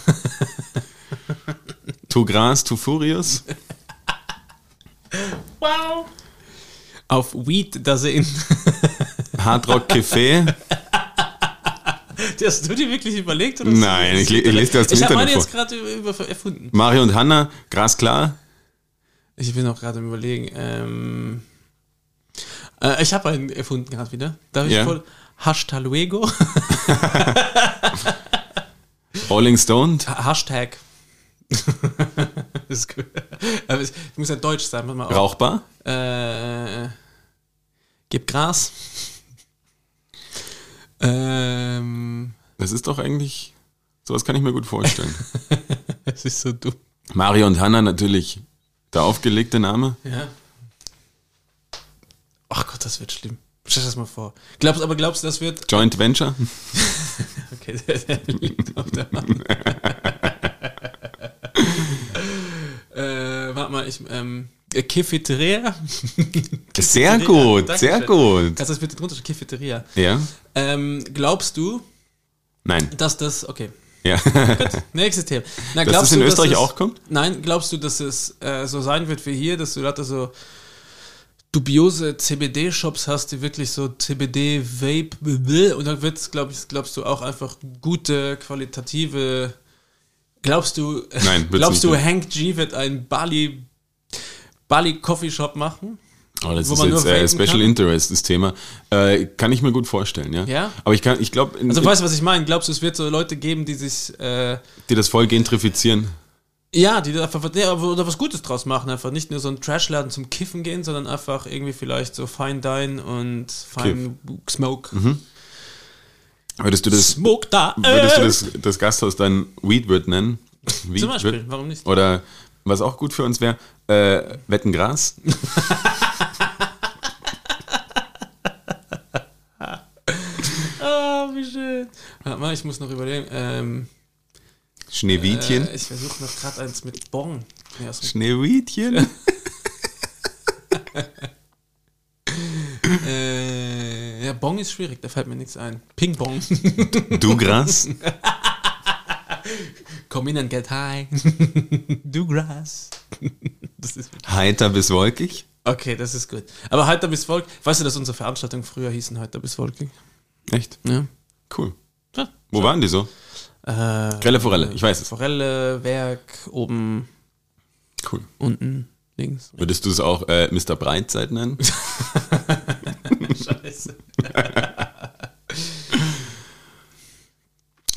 Tu 2.08 2.24
Gras, 2.24 2.62
tu 2.62 2.76
Furious? 2.76 3.42
Wow. 5.58 6.06
Auf 7.08 7.34
Weed 7.34 7.84
da 7.84 7.96
sehen. 7.96 8.24
Hard 9.38 9.66
Rock 9.66 9.90
Café? 9.90 10.54
Hast 12.46 12.68
du 12.68 12.74
dir 12.74 12.88
wirklich 12.90 13.16
überlegt? 13.16 13.60
Oder 13.60 13.70
Nein, 13.70 14.16
ich 14.16 14.28
le- 14.30 14.38
ich 14.40 14.52
lese 14.52 14.72
dir 14.72 14.80
aus 14.80 14.86
dem 14.88 14.98
Ich 14.98 15.04
habe 15.04 15.14
meine 15.14 15.30
Internet 15.32 15.52
jetzt 15.52 15.52
gerade 15.52 15.94
über, 15.94 16.28
erfunden. 16.28 16.68
Mario 16.72 17.02
und 17.02 17.14
Hanna, 17.14 17.50
Gras 17.70 17.96
klar? 17.96 18.36
Ich 19.36 19.54
bin 19.54 19.66
auch 19.66 19.78
gerade 19.80 19.98
im 19.98 20.08
Überlegen. 20.08 20.50
Ähm, 20.54 21.42
äh, 22.82 23.02
ich 23.02 23.12
habe 23.14 23.30
einen 23.30 23.48
erfunden 23.50 23.90
gerade 23.90 24.12
wieder. 24.12 24.36
Darf 24.52 24.66
ich 24.66 24.72
Ja. 24.74 24.84
voll? 24.84 25.02
Hashtag 25.38 25.82
Luego. 25.82 26.30
Rolling 29.30 29.56
Stone? 29.58 29.98
Hashtag. 30.06 30.76
das 31.48 31.68
ist 32.68 32.94
gut. 32.94 33.06
Aber 33.68 33.80
es 33.80 33.92
muss 34.16 34.28
ja 34.28 34.36
deutsch 34.36 34.64
sein. 34.64 34.88
Rauchbar? 34.88 35.62
Äh, 35.84 36.88
gib 38.08 38.26
Gras. 38.26 38.72
Ähm, 41.02 42.34
Das 42.58 42.72
ist 42.72 42.86
doch 42.86 42.98
eigentlich, 42.98 43.52
sowas 44.04 44.24
kann 44.24 44.36
ich 44.36 44.42
mir 44.42 44.52
gut 44.52 44.66
vorstellen. 44.66 45.14
es 46.04 46.24
ist 46.24 46.40
so 46.40 46.52
dumm. 46.52 46.74
Mario 47.14 47.46
und 47.46 47.60
Hanna 47.60 47.82
natürlich 47.82 48.40
der 48.92 49.02
aufgelegte 49.02 49.58
Name. 49.60 49.96
Ja. 50.04 50.28
Ach 52.48 52.66
Gott, 52.66 52.84
das 52.84 53.00
wird 53.00 53.12
schlimm. 53.12 53.38
Stell 53.66 53.82
dir 53.82 53.86
das 53.88 53.96
mal 53.96 54.06
vor. 54.06 54.34
Glaubst, 54.58 54.82
aber 54.82 54.96
glaubst 54.96 55.22
du, 55.22 55.28
das 55.28 55.40
wird. 55.40 55.70
Joint 55.70 55.98
Venture? 55.98 56.34
Okay, 57.52 57.78
der, 57.86 57.98
der 57.98 58.34
liegt 58.40 58.76
auf 58.76 58.90
der 58.90 59.08
Hand. 59.12 59.46
äh, 62.94 63.54
warte 63.54 63.70
mal, 63.70 63.86
ich. 63.86 64.00
Ähm, 64.08 64.48
äh, 64.61 64.61
Cafeteria? 64.88 65.74
Sehr 66.78 67.18
gut, 67.18 67.68
Dankeschön. 67.68 67.78
sehr 67.78 68.00
gut. 68.00 68.56
Kannst 68.56 68.60
du 68.60 68.74
das 68.74 68.78
bitte 68.78 68.96
drunter? 68.96 69.16
Cafeteria. 69.22 69.84
Ja? 69.94 70.20
Ähm, 70.54 71.04
glaubst 71.12 71.56
du, 71.56 71.82
Nein. 72.64 72.88
dass 72.96 73.16
das. 73.16 73.48
Okay. 73.48 73.70
Ja. 74.04 74.16
Gut, 74.16 74.82
nächstes 74.92 75.24
Thema. 75.26 75.44
Na, 75.74 75.84
Dass 75.84 75.92
das 75.92 75.92
glaubst 75.92 76.12
in 76.12 76.20
du, 76.20 76.26
Österreich 76.26 76.50
es, 76.52 76.56
auch 76.56 76.74
kommt? 76.74 77.00
Nein, 77.08 77.40
glaubst 77.40 77.72
du, 77.72 77.76
dass 77.76 78.00
es 78.00 78.36
äh, 78.40 78.66
so 78.66 78.80
sein 78.80 79.06
wird 79.06 79.24
wie 79.26 79.34
hier, 79.34 79.56
dass 79.56 79.74
du 79.74 79.82
da 79.82 80.02
so 80.02 80.32
dubiose 81.52 82.16
CBD-Shops 82.16 83.06
hast, 83.06 83.30
die 83.32 83.42
wirklich 83.42 83.70
so 83.70 83.88
CBD-Vape 83.88 85.76
und 85.76 85.86
dann 85.86 86.00
wird's, 86.02 86.30
glaub 86.30 86.50
ich, 86.50 86.66
glaubst 86.66 86.96
du, 86.96 87.04
auch 87.04 87.20
einfach 87.20 87.56
gute, 87.80 88.38
qualitative. 88.38 89.52
Glaubst 90.40 90.78
du, 90.78 91.02
Nein, 91.24 91.46
glaubst 91.50 91.84
du. 91.84 91.94
Hank 91.96 92.30
G 92.30 92.56
wird 92.56 92.74
einen 92.74 93.06
Bali, 93.06 93.62
Bali 94.72 94.94
Coffee 95.00 95.30
Shop 95.30 95.54
machen? 95.54 95.98
Oh, 96.44 96.54
das 96.54 96.70
ist 96.70 96.82
jetzt 96.82 97.04
äh, 97.04 97.28
Special 97.28 97.46
kann? 97.46 97.60
Interest, 97.60 98.10
das 98.10 98.22
Thema. 98.22 98.54
Äh, 98.88 99.26
kann 99.36 99.52
ich 99.52 99.60
mir 99.60 99.70
gut 99.70 99.86
vorstellen, 99.86 100.32
ja. 100.32 100.44
Ja? 100.44 100.72
Aber 100.82 100.94
ich 100.94 101.02
kann, 101.02 101.20
ich 101.20 101.30
glaube, 101.30 101.58
Also, 101.68 101.84
weißt 101.84 102.00
du, 102.00 102.04
was 102.06 102.14
ich 102.14 102.22
meine? 102.22 102.46
Glaubst 102.46 102.68
du, 102.68 102.72
es 102.72 102.80
wird 102.80 102.96
so 102.96 103.06
Leute 103.10 103.36
geben, 103.36 103.66
die 103.66 103.74
sich, 103.74 104.18
äh, 104.18 104.56
die 104.88 104.94
das 104.94 105.08
voll 105.08 105.26
gentrifizieren. 105.26 106.08
Ja, 106.74 107.02
die 107.02 107.20
einfach 107.20 107.44
oder 107.44 108.06
was 108.06 108.16
Gutes 108.16 108.40
draus 108.40 108.64
machen, 108.64 108.88
einfach 108.88 109.10
nicht 109.10 109.30
nur 109.30 109.40
so 109.40 109.48
einen 109.48 109.60
Trashladen 109.60 110.10
zum 110.10 110.30
Kiffen 110.30 110.62
gehen, 110.62 110.84
sondern 110.84 111.06
einfach 111.06 111.44
irgendwie 111.44 111.74
vielleicht 111.74 112.14
so 112.14 112.26
Fine 112.26 112.60
Dine 112.60 113.04
und 113.04 113.52
Fine 113.52 114.14
Smoke. 114.48 114.96
Würdest 116.56 116.86
du 116.86 116.90
das, 116.90 117.08
Smoke 117.10 117.46
da. 117.50 117.74
würdest 117.76 118.16
du 118.16 118.22
das, 118.22 118.62
das 118.62 118.78
Gasthaus 118.78 119.16
dann 119.16 119.48
Weedward 119.60 120.08
nennen? 120.08 120.38
Zum 120.64 120.94
Weedward? 120.94 121.12
Beispiel, 121.12 121.44
warum 121.46 121.68
nicht? 121.68 121.86
Oder 121.86 122.22
was 122.64 122.80
auch 122.80 122.96
gut 122.96 123.12
für 123.12 123.24
uns 123.24 123.40
wäre, 123.40 123.58
äh, 123.92 124.38
Wettengras. 124.48 125.16
Ah, 130.80 131.28
wie 131.34 131.44
schön. 131.44 131.88
Warte 132.24 132.40
mal, 132.40 132.52
ich 132.54 132.64
muss 132.64 132.80
noch 132.80 132.90
überlegen. 132.90 133.26
Ähm, 133.30 133.86
Schneewittchen. 134.90 135.68
äh, 135.68 135.74
ich 135.74 135.84
versuche 135.84 136.22
noch 136.22 136.34
gerade 136.36 136.62
eins 136.62 136.84
mit 136.84 137.10
Bong. 137.10 137.40
Nee, 137.78 137.86
dem- 137.86 137.92
Schneewittchen. 137.94 139.06
äh, 143.06 144.24
ja, 144.26 144.32
Bong 144.32 144.58
ist 144.58 144.72
schwierig, 144.72 145.00
da 145.00 145.08
fällt 145.08 145.26
mir 145.28 145.36
nichts 145.36 145.56
ein. 145.56 145.82
Ping 145.96 146.16
Bong. 146.16 146.40
Du 147.20 147.36
Gras. 147.36 147.88
Komm 150.08 150.28
in 150.28 150.38
and 150.38 150.50
get 150.50 150.70
high. 150.70 151.06
du 152.04 152.26
Grass. 152.26 152.90
Das 153.82 153.96
ist 153.96 154.10
Heiter 154.26 154.70
bis 154.70 154.90
wolkig. 154.90 155.44
Okay, 155.64 155.94
das 155.94 156.14
ist 156.14 156.28
gut. 156.28 156.44
Aber 156.70 156.86
Heiter 156.86 157.06
bis 157.08 157.24
Volk, 157.26 157.44
weißt 157.62 157.80
du, 157.80 157.84
dass 157.84 157.96
unsere 157.96 158.16
Veranstaltungen 158.16 158.64
früher 158.64 158.90
hießen 158.90 159.18
Heiter 159.20 159.38
bis 159.38 159.54
Volkig? 159.54 159.90
Echt? 160.50 160.78
Ja. 160.84 161.06
Cool. 161.56 161.74
ja. 162.16 162.28
Wo 162.50 162.62
waren 162.62 162.80
die 162.80 162.88
so? 162.88 163.06
Äh, 163.64 163.70
Grelle 164.20 164.40
Forelle, 164.40 164.72
ich 164.72 164.82
weiß 164.82 165.00
es. 165.02 165.08
Forelle, 165.08 165.84
Werk, 165.84 166.20
oben, 166.50 167.08
Cool. 168.10 168.20
unten, 168.38 168.88
links. 169.16 169.50
Würdest 169.56 169.84
du 169.84 169.90
es 169.90 170.00
auch 170.00 170.26
äh, 170.28 170.48
Mr. 170.52 170.74
Breitzeit 170.74 171.30
nennen? 171.30 171.58
Scheiße. 173.36 173.96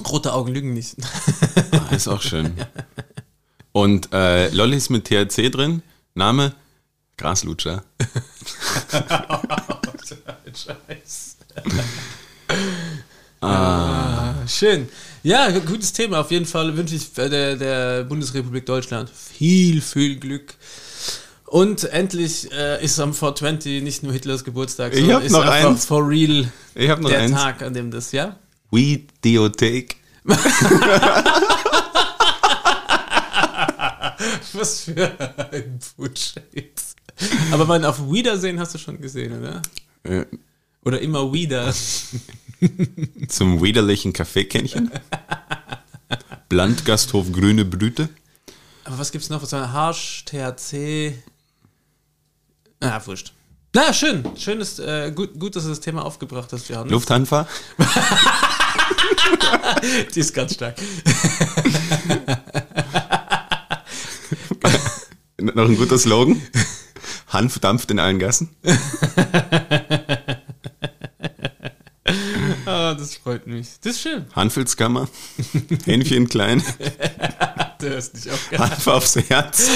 Rote 0.07 0.33
Augen 0.33 0.53
lügen 0.53 0.73
nicht. 0.73 0.97
Ah, 1.71 1.95
ist 1.95 2.07
auch 2.07 2.21
schön. 2.21 2.53
Und 3.75 4.13
äh, 4.13 4.47
Lollis 4.51 4.89
mit 4.89 5.03
THC 5.03 5.49
drin. 5.51 5.81
Name? 6.13 6.53
Graslutscher. 7.17 7.83
Scheiße. 10.53 11.35
Schön. 14.47 14.87
Ja, 15.23 15.59
gutes 15.59 15.91
Thema. 15.91 16.21
Auf 16.21 16.31
jeden 16.31 16.45
Fall 16.45 16.77
wünsche 16.77 16.95
ich 16.95 17.11
der, 17.11 17.57
der 17.57 18.05
Bundesrepublik 18.05 18.65
Deutschland 18.65 19.09
viel, 19.09 19.81
viel 19.81 20.15
Glück. 20.21 20.53
Und 21.45 21.83
endlich 21.83 22.49
äh, 22.53 22.81
ist 22.81 22.97
am 23.01 23.13
420 23.13 23.83
nicht 23.83 24.03
nur 24.03 24.13
Hitlers 24.13 24.45
Geburtstag, 24.45 24.93
Ich 24.93 24.99
sondern 24.99 25.17
hab 25.17 25.23
ist 25.25 25.31
noch 25.33 25.45
einfach 25.45 25.71
eins. 25.71 25.85
for 25.85 26.07
real 26.07 26.49
Ich 26.75 26.89
habe 26.89 27.01
noch 27.03 27.09
der 27.09 27.19
eins. 27.19 27.31
Tag, 27.33 27.61
an 27.61 27.73
dem 27.73 27.91
das, 27.91 28.13
ja? 28.13 28.37
We 28.71 29.01
Deothek. 29.25 29.97
Was 34.53 34.81
für 34.81 35.11
ein 35.51 35.79
Bullshit. 35.97 36.71
Aber 37.51 37.65
mein 37.65 37.85
Auf 37.85 38.11
Wiedersehen 38.11 38.59
hast 38.59 38.73
du 38.73 38.77
schon 38.77 38.99
gesehen, 38.99 39.39
oder? 39.39 39.61
Äh, 40.03 40.25
Oder 40.83 40.99
immer 41.01 41.31
wieder. 41.33 41.73
zum 43.27 43.61
widerlichen 43.61 44.13
Kaffeekännchen. 44.13 44.91
Blandgasthof 46.49 47.31
Grüne 47.31 47.65
Brüte. 47.65 48.09
Aber 48.83 48.99
was 48.99 49.11
gibt's 49.11 49.29
noch? 49.29 49.41
Was 49.41 49.51
war 49.51 49.71
Harsch, 49.71 50.25
THC? 50.25 51.15
Ah, 52.81 53.01
wurscht. 53.05 53.33
Na, 53.73 53.91
schön. 53.93 54.23
Schön 54.37 54.61
ist, 54.61 54.79
äh, 54.79 55.11
gut, 55.13 55.39
gut, 55.39 55.55
dass 55.55 55.63
du 55.63 55.69
das 55.69 55.79
Thema 55.79 56.05
aufgebracht 56.05 56.51
hast, 56.53 56.69
Johannes. 56.69 56.91
Lufthansa. 56.91 57.47
Die 60.13 60.19
ist 60.19 60.33
ganz 60.33 60.53
stark. 60.53 60.75
Noch 65.53 65.65
ein 65.69 65.77
guter 65.77 65.97
Slogan. 65.97 66.41
Hanf 67.27 67.59
dampft 67.59 67.91
in 67.91 67.99
allen 67.99 68.19
Gassen. 68.19 68.49
Ah, 72.67 72.93
das 72.95 73.15
freut 73.15 73.45
mich. 73.47 73.67
Das 73.81 73.93
ist 73.95 74.01
schön. 74.01 74.25
Hanfelskammer. 74.35 75.07
Hähnchen 75.85 76.27
klein. 76.29 76.63
Du 77.77 77.89
hörst 77.89 78.13
nicht 78.15 78.29
auf. 78.29 78.39
Hanf 78.57 78.87
aufs 78.87 79.15
Herz. 79.17 79.69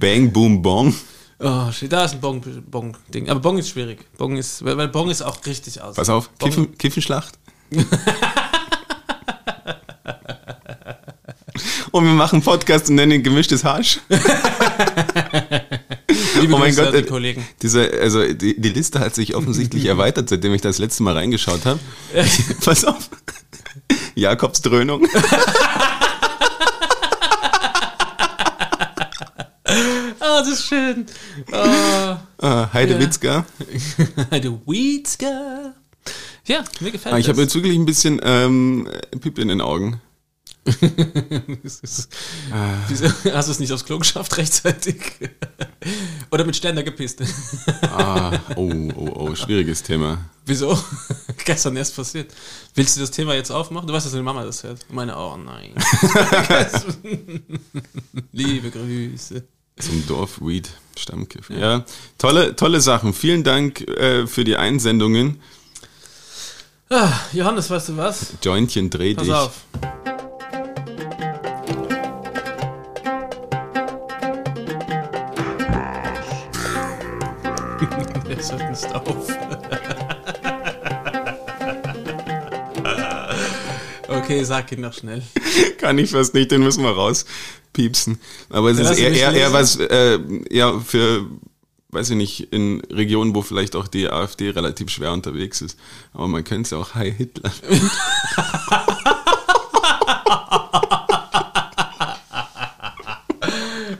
Bang, 0.00 0.32
boom, 0.32 0.62
bong. 0.62 0.94
Oh, 1.38 1.70
shit, 1.70 1.92
da 1.92 2.06
ist 2.06 2.14
ein 2.14 2.20
Bong- 2.20 2.42
Bong-Ding. 2.70 3.28
Aber 3.28 3.40
Bong 3.40 3.58
ist 3.58 3.68
schwierig. 3.68 4.06
Bong 4.16 4.36
ist, 4.38 4.64
weil 4.64 4.88
Bong 4.88 5.10
ist 5.10 5.20
auch 5.22 5.44
richtig 5.44 5.82
aus. 5.82 5.94
Pass 5.96 6.08
auf, 6.08 6.30
Bong, 6.30 6.48
Kiffen, 6.48 6.78
Kiffenschlacht. 6.78 7.38
Und 11.92 12.04
wir 12.04 12.12
machen 12.12 12.42
Podcast 12.42 12.88
und 12.88 12.96
nennen 12.96 13.12
ihn 13.12 13.22
gemischtes 13.22 13.62
Hasch. 13.64 14.00
Liebe 16.40 16.54
Oh 16.54 16.58
mein 16.58 16.74
Grüße 16.74 16.84
Gott, 16.90 16.94
die 16.94 17.02
Kollegen. 17.04 17.46
Diese, 17.62 17.90
also 18.00 18.26
die, 18.32 18.60
die 18.60 18.68
Liste 18.70 18.98
hat 19.00 19.14
sich 19.14 19.34
offensichtlich 19.34 19.84
erweitert, 19.94 20.28
seitdem 20.28 20.52
ich 20.54 20.60
das 20.62 20.78
letzte 20.78 21.02
Mal 21.04 21.14
reingeschaut 21.14 21.64
habe. 21.66 21.78
Pass 22.64 22.84
auf. 22.84 23.08
Jakobsdröhnung. 24.14 25.06
Ah, 30.20 30.40
das 30.40 30.48
ist 30.48 30.66
schön. 30.66 31.06
Ah, 31.52 32.18
Ah, 32.38 32.68
Heidewitzka. 32.72 33.44
der 34.30 34.42
Weedska. 34.66 35.74
Ja, 36.46 36.64
mir 36.80 36.90
gefällt 36.90 37.14
Ah, 37.14 37.18
ich 37.18 37.26
das. 37.26 37.34
habe 37.34 37.42
jetzt 37.42 37.54
wirklich 37.54 37.76
ein 37.76 37.86
bisschen 37.86 38.20
ähm, 38.24 38.88
Pipi 39.20 39.40
in 39.42 39.48
den 39.48 39.60
Augen. 39.60 40.00
Ist- 41.64 42.08
Wieso? 42.88 43.06
Hast 43.32 43.48
du 43.48 43.52
es 43.52 43.58
nicht 43.58 43.72
aufs 43.72 43.84
Klo 43.84 43.98
geschafft 43.98 44.36
rechtzeitig? 44.36 44.96
Oder 46.30 46.44
mit 46.44 46.54
Ständer 46.54 46.82
gepisst? 46.84 47.20
Ah, 47.82 48.38
oh, 48.54 48.70
oh, 48.94 49.10
oh, 49.14 49.34
schwieriges 49.34 49.82
Thema. 49.82 50.18
Wieso? 50.46 50.78
Gestern 51.44 51.76
erst 51.76 51.96
passiert. 51.96 52.32
Willst 52.74 52.96
du 52.96 53.00
das 53.00 53.10
Thema 53.10 53.34
jetzt 53.34 53.50
aufmachen? 53.50 53.86
Du 53.88 53.92
weißt, 53.92 54.06
dass 54.06 54.12
deine 54.12 54.22
Mama 54.24 54.44
das 54.44 54.62
hört. 54.62 54.86
Meine, 54.90 55.16
oh 55.16 55.36
nein. 55.36 55.74
Liebe 58.32 58.70
Grüße. 58.70 59.42
Zum 59.80 60.06
Dorfweed 60.06 60.70
Stammkiff. 60.96 61.50
Ja. 61.50 61.84
tolle, 62.18 62.54
tolle 62.54 62.80
Sachen. 62.80 63.14
Vielen 63.14 63.42
Dank 63.42 63.80
äh, 63.88 64.26
für 64.26 64.44
die 64.44 64.56
Einsendungen. 64.56 65.40
Ah, 66.90 67.10
Johannes, 67.32 67.70
weißt 67.70 67.88
du 67.88 67.96
was? 67.96 68.34
Jointchen 68.42 68.90
dreh 68.90 69.14
Pass 69.14 69.24
dich. 69.24 69.32
auf. 69.34 69.52
Nicht 78.82 78.94
auf. 78.94 79.28
okay, 84.08 84.44
sag 84.44 84.72
ihn 84.72 84.80
noch 84.80 84.92
schnell. 84.92 85.22
Kann 85.78 85.98
ich 85.98 86.10
fast 86.10 86.34
nicht, 86.34 86.50
den 86.50 86.62
müssen 86.62 86.82
wir 86.82 86.90
rauspiepsen. 86.90 88.18
Aber 88.50 88.70
es 88.70 88.78
ist 88.78 88.98
eher, 88.98 89.12
eher, 89.12 89.32
eher 89.32 89.52
was, 89.52 89.76
äh, 89.76 90.18
ja, 90.50 90.78
für, 90.80 91.26
weiß 91.90 92.10
ich 92.10 92.16
nicht, 92.16 92.52
in 92.52 92.80
Regionen, 92.90 93.34
wo 93.34 93.42
vielleicht 93.42 93.76
auch 93.76 93.86
die 93.86 94.08
AfD 94.08 94.50
relativ 94.50 94.90
schwer 94.90 95.12
unterwegs 95.12 95.60
ist. 95.60 95.78
Aber 96.12 96.28
man 96.28 96.44
könnte 96.44 96.62
es 96.62 96.70
ja 96.70 96.78
auch 96.78 96.94
Hi 96.94 97.12
Hitler. 97.12 97.52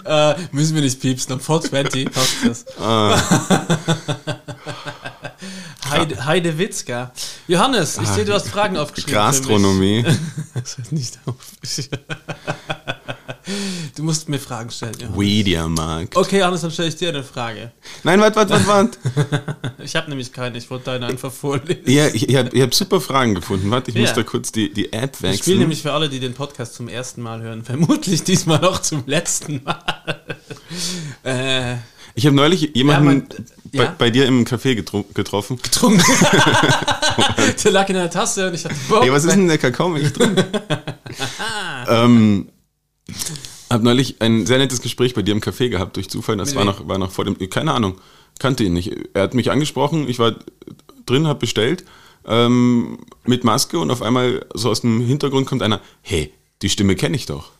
Äh, 0.04 0.31
müssen 0.50 0.74
wir 0.74 0.82
nicht 0.82 1.00
piepsen, 1.00 1.32
am 1.32 1.40
420 1.40 2.10
passt 2.12 2.36
das. 2.44 2.64
Ah. 2.78 3.20
Heide, 5.90 6.24
Heide 6.24 6.58
Witzka. 6.58 7.12
Johannes, 7.48 7.98
ich 7.98 8.08
sehe, 8.08 8.24
du 8.24 8.32
hast 8.32 8.48
Fragen 8.48 8.76
aufgeschrieben. 8.76 9.14
Gastronomie. 9.14 10.04
Das 10.54 10.76
hört 10.76 10.92
nicht 10.92 11.18
auf. 11.24 11.34
Du 13.94 14.02
musst 14.04 14.28
mir 14.28 14.38
Fragen 14.38 14.70
stellen, 14.70 14.94
Johannes. 14.98 15.18
Mediamarkt. 15.18 16.16
Okay, 16.16 16.38
Johannes, 16.38 16.62
dann 16.62 16.70
stelle 16.70 16.88
ich 16.88 16.96
dir 16.96 17.10
eine 17.10 17.22
Frage. 17.22 17.72
Nein, 18.04 18.20
warte, 18.20 18.36
warte, 18.36 18.52
warte, 18.66 18.66
warte. 18.66 19.74
Ich 19.84 19.94
habe 19.96 20.08
nämlich 20.08 20.32
keine, 20.32 20.56
ich 20.56 20.70
wollte 20.70 20.86
deine 20.86 21.06
einfach 21.06 21.30
vorlesen. 21.32 21.82
Ja, 21.86 22.06
ich, 22.08 22.28
ich 22.28 22.36
habe 22.36 22.48
ich 22.52 22.62
hab 22.62 22.72
super 22.74 23.00
Fragen 23.02 23.34
gefunden. 23.34 23.70
Warte, 23.70 23.90
ich 23.90 23.96
Ja. 23.96 24.02
muss 24.02 24.14
da 24.14 24.22
kurz 24.22 24.50
die, 24.52 24.72
die 24.72 24.92
App 24.92 25.10
Ich 25.12 25.18
spiele 25.18 25.32
wechseln. 25.32 25.58
nämlich 25.58 25.82
für 25.82 25.92
alle, 25.92 26.08
die 26.08 26.20
den 26.20 26.32
Podcast 26.34 26.74
zum 26.74 26.88
ersten 26.88 27.20
Mal 27.22 27.42
hören, 27.42 27.64
vermutlich 27.64 28.22
diesmal 28.24 28.64
auch 28.64 28.80
zum 28.80 29.02
letzten 29.06 29.62
Mal. 29.62 30.22
äh, 31.24 31.74
Ich 32.14 32.24
habe 32.24 32.34
neulich 32.36 32.70
jemanden 32.74 33.06
Ja, 33.08 33.12
man- 33.14 33.28
bei, 33.72 33.84
ja? 33.84 33.94
bei 33.98 34.10
dir 34.10 34.26
im 34.26 34.44
Café 34.46 34.74
getru 34.74 35.04
getroffen. 35.14 35.58
getrunken. 35.62 36.02
Der 37.64 37.70
lag 37.72 37.88
in 37.88 37.94
der 37.96 38.10
Tasse 38.10 38.48
und 38.48 38.54
ich 38.54 38.62
dachte, 38.62 38.76
boah, 38.88 39.02
Hey, 39.02 39.12
was 39.12 39.24
ist 39.24 39.32
denn 39.34 39.48
der 39.48 39.58
Kakaomilch 39.58 40.12
drin? 40.12 40.36
ähm, 41.88 42.48
hab 43.72 43.82
neulich 43.82 44.20
ein 44.20 44.46
sehr 44.46 44.58
nettes 44.58 44.82
Gespräch 44.82 45.14
bei 45.14 45.22
dir 45.22 45.32
im 45.32 45.40
Café 45.40 45.68
gehabt 45.68 45.96
durch 45.96 46.08
Zufall. 46.08 46.36
Das 46.36 46.54
war 46.54 46.64
noch, 46.64 46.86
war 46.88 46.98
noch 46.98 47.10
vor 47.10 47.24
dem, 47.24 47.38
keine 47.50 47.72
Ahnung, 47.72 47.94
kannte 48.38 48.64
ihn 48.64 48.72
nicht. 48.72 48.92
Er 49.14 49.22
hat 49.22 49.34
mich 49.34 49.50
angesprochen, 49.50 50.08
ich 50.08 50.18
war 50.18 50.34
drin, 51.06 51.26
hab 51.26 51.40
bestellt 51.40 51.84
ähm, 52.26 52.98
mit 53.24 53.44
Maske 53.44 53.78
und 53.78 53.90
auf 53.90 54.02
einmal 54.02 54.46
so 54.54 54.70
aus 54.70 54.82
dem 54.82 55.00
Hintergrund 55.00 55.46
kommt 55.46 55.62
einer, 55.62 55.80
hey, 56.02 56.32
die 56.62 56.68
Stimme 56.68 56.94
kenne 56.94 57.16
ich 57.16 57.26
doch. 57.26 57.50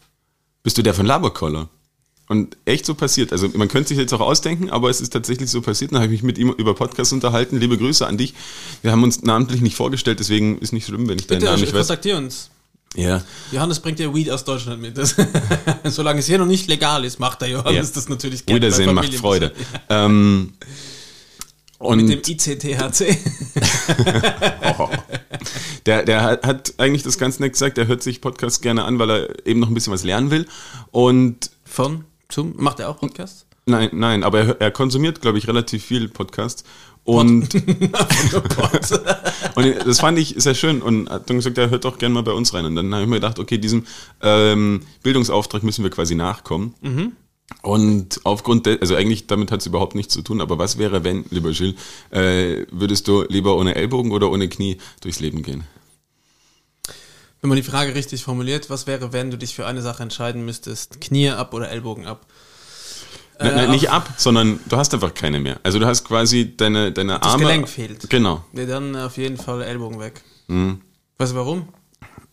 Bist 0.63 0.79
du 0.79 0.83
der 0.83 0.95
von 0.95 1.07
Laberkoller? 1.07 1.69
Und 2.29 2.57
echt 2.65 2.87
so 2.87 2.95
passiert. 2.95 3.33
Also 3.33 3.49
man 3.55 3.69
könnte 3.69 3.89
sich 3.89 3.99
jetzt 3.99 4.15
auch 4.15 4.21
ausdenken, 4.21 4.71
aber 4.71 4.89
es 4.89 5.01
ist 5.01 5.13
tatsächlich 5.13 5.51
so 5.51 5.61
passiert. 5.61 5.93
Dann 5.93 6.01
habe 6.01 6.07
ich 6.15 6.23
mich 6.23 6.23
mit 6.23 6.39
ihm 6.39 6.51
über 6.51 6.75
Podcast 6.75 7.13
unterhalten. 7.13 7.59
Liebe 7.59 7.77
Grüße 7.77 8.07
an 8.07 8.17
dich. 8.17 8.33
Wir 8.81 8.93
haben 8.93 9.03
uns 9.03 9.23
namentlich 9.23 9.61
nicht 9.61 9.77
vorgestellt, 9.77 10.21
deswegen 10.21 10.59
ist 10.59 10.73
nicht 10.73 10.87
schlimm, 10.87 11.09
wenn 11.09 11.19
ich 11.19 11.27
deinen 11.27 11.41
Bitte, 11.41 11.51
Namen 11.51 11.61
nicht 11.61 11.75
weiß. 11.75 11.89
kontaktier 11.89 12.17
uns. 12.17 12.52
Ja, 12.95 13.23
Johannes 13.51 13.81
bringt 13.81 13.99
dir 13.99 14.15
Weed 14.15 14.31
aus 14.31 14.45
Deutschland 14.45 14.83
mit. 14.83 14.99
Das, 14.99 15.17
solange 15.85 16.21
es 16.21 16.27
hier 16.27 16.39
noch 16.39 16.47
nicht 16.47 16.69
legal 16.69 17.05
ist, 17.05 17.19
macht 17.19 17.41
der 17.41 17.49
Johannes 17.49 17.89
Ja. 17.89 17.95
das 17.95 18.09
natürlich 18.09 18.45
gerne. 18.45 18.61
Wiedersehen 18.61 18.95
macht 18.95 19.15
Freude. 19.15 19.53
Ähm, 19.89 20.53
und 21.79 22.05
Mit 22.05 22.27
dem 22.27 22.33
ICTHC. 22.35 23.19
oh, 24.79 24.89
der, 25.85 26.05
der 26.05 26.23
hat, 26.23 26.47
hat 26.47 26.75
eigentlich 26.79 27.03
das 27.03 27.19
ganz 27.19 27.41
nett 27.41 27.55
gesagt, 27.55 27.77
er 27.77 27.89
hört 27.89 28.05
sich 28.05 28.21
Podcasts 28.21 28.61
gerne 28.61 28.85
an, 28.85 29.01
weil 29.01 29.11
er 29.11 29.47
eben 29.47 29.59
noch 29.59 29.69
ein 29.69 29.75
bisschen 29.75 29.93
was 29.93 30.05
lernen 30.05 30.31
will. 30.31 30.47
Und 30.93 31.51
Von, 31.65 32.05
zum, 32.29 32.55
macht 32.57 32.79
er 32.79 32.89
auch 32.89 32.99
Podcast? 32.99 33.47
nein, 33.67 33.91
nein, 33.93 34.23
aber 34.23 34.41
er, 34.41 34.61
er 34.61 34.71
konsumiert, 34.71 35.21
glaube 35.23 35.39
ich, 35.39 35.49
relativ 35.49 35.85
viel 35.85 36.09
Podcasts. 36.09 36.63
Und, 37.05 37.55
und 39.55 39.87
das 39.87 40.01
fand 40.01 40.19
ich 40.19 40.35
sehr 40.39 40.55
schön 40.55 40.83
und 40.83 41.11
hat 41.11 41.29
dann 41.29 41.37
gesagt, 41.37 41.59
er 41.59 41.71
hört 41.71 41.85
doch 41.85 41.99
gerne 41.99 42.15
mal 42.15 42.23
bei 42.23 42.33
uns 42.33 42.55
rein. 42.55 42.65
Und 42.65 42.77
dann 42.77 42.93
habe 42.93 43.03
ich 43.03 43.09
mir 43.09 43.17
gedacht, 43.17 43.39
okay, 43.39 43.59
diesem 43.59 43.87
ähm, 44.23 44.83
Bildungsauftrag 45.03 45.63
müssen 45.63 45.83
wir 45.83 45.91
quasi 45.91 46.15
nachkommen. 46.15 46.75
Und 47.61 48.21
aufgrund, 48.25 48.67
de 48.67 48.81
also 48.81 48.95
eigentlich 48.95 49.27
damit 49.27 49.51
hat 49.51 49.61
es 49.61 49.67
überhaupt 49.67 49.95
nichts 49.95 50.15
zu 50.15 50.23
tun, 50.23 50.41
aber 50.41 50.59
was 50.59 50.79
wäre, 50.79 51.05
wenn, 51.05 51.25
lieber 51.31 51.51
Gilles, 51.51 51.75
äh, 52.11 52.65
würdest 52.71 53.09
du 53.09 53.25
lieber 53.29 53.57
ohne 53.57 53.75
Ellbogen 53.75 54.13
oder 54.13 54.31
ohne 54.31 54.49
Knie 54.49 54.79
durchs 55.01 55.21
Leben 55.21 55.43
gehen? 55.43 55.65
Wenn 57.41 57.49
man 57.49 57.57
die 57.57 57.65
Frage 57.65 57.97
richtig 57.97 58.23
formuliert, 58.23 58.71
was 58.71 58.87
wäre, 58.87 59.13
wenn 59.13 59.33
du 59.33 59.37
dich 59.37 59.55
für 59.55 59.67
eine 59.67 59.83
Sache 59.83 60.03
entscheiden 60.03 60.45
müsstest? 60.45 61.01
Knie 61.01 61.31
ab 61.31 61.53
oder 61.53 61.71
Ellbogen 61.71 62.07
ab? 62.07 62.27
Nein, 63.43 63.55
nein, 63.57 63.71
nicht 63.71 63.91
ab, 63.91 64.09
sondern 64.17 64.61
du 64.69 64.77
hast 64.77 64.93
einfach 64.95 65.15
keine 65.15 65.41
mehr. 65.41 65.59
Also 65.63 65.79
du 65.79 65.87
hast 65.87 66.05
quasi 66.05 66.57
deine, 66.57 66.93
deine 66.93 67.19
Das 67.19 67.23
Arme. 67.33 67.45
Gelenk 67.45 67.69
fehlt. 67.69 68.09
Genau. 68.11 68.45
Nee, 68.53 68.67
dann 68.67 68.95
auf 68.97 69.17
jeden 69.17 69.37
Fall 69.37 69.63
Ellbogen 69.63 70.01
weg. 70.01 70.23
Mhm. 70.49 70.81
Weißt 71.19 71.33
du 71.33 71.37
warum? 71.37 71.69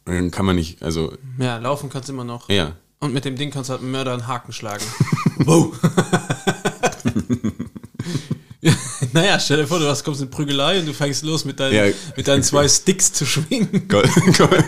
Dann 0.05 0.31
kann 0.31 0.45
man 0.45 0.55
nicht, 0.55 0.81
also, 0.81 1.13
Ja, 1.37 1.57
laufen 1.57 1.89
kannst 1.89 2.09
du 2.09 2.13
immer 2.13 2.23
noch. 2.23 2.49
ja. 2.49 2.73
Und 3.01 3.13
mit 3.13 3.23
dem 3.23 3.37
Ding 3.37 3.49
kannst 3.49 3.69
du 3.69 3.71
halt 3.71 3.81
einen 3.81 3.91
Mörder 3.91 4.11
einen 4.11 4.27
Haken 4.27 4.51
schlagen. 4.51 4.83
wow. 5.45 5.71
naja, 9.13 9.39
stell 9.39 9.57
dir 9.57 9.67
vor, 9.67 9.79
du 9.79 9.87
hast, 9.87 10.03
kommst 10.03 10.21
in 10.21 10.29
Prügelei 10.29 10.79
und 10.79 10.85
du 10.85 10.93
fängst 10.93 11.23
los 11.23 11.45
mit 11.45 11.59
deinen, 11.61 11.73
Ja. 11.75 11.83
mit 12.17 12.27
deinen 12.27 12.43
zwei 12.43 12.67
Sticks 12.67 13.13
zu 13.13 13.25
schwingen. 13.25 13.87
Gol 13.87 14.03
Gol 14.37 14.65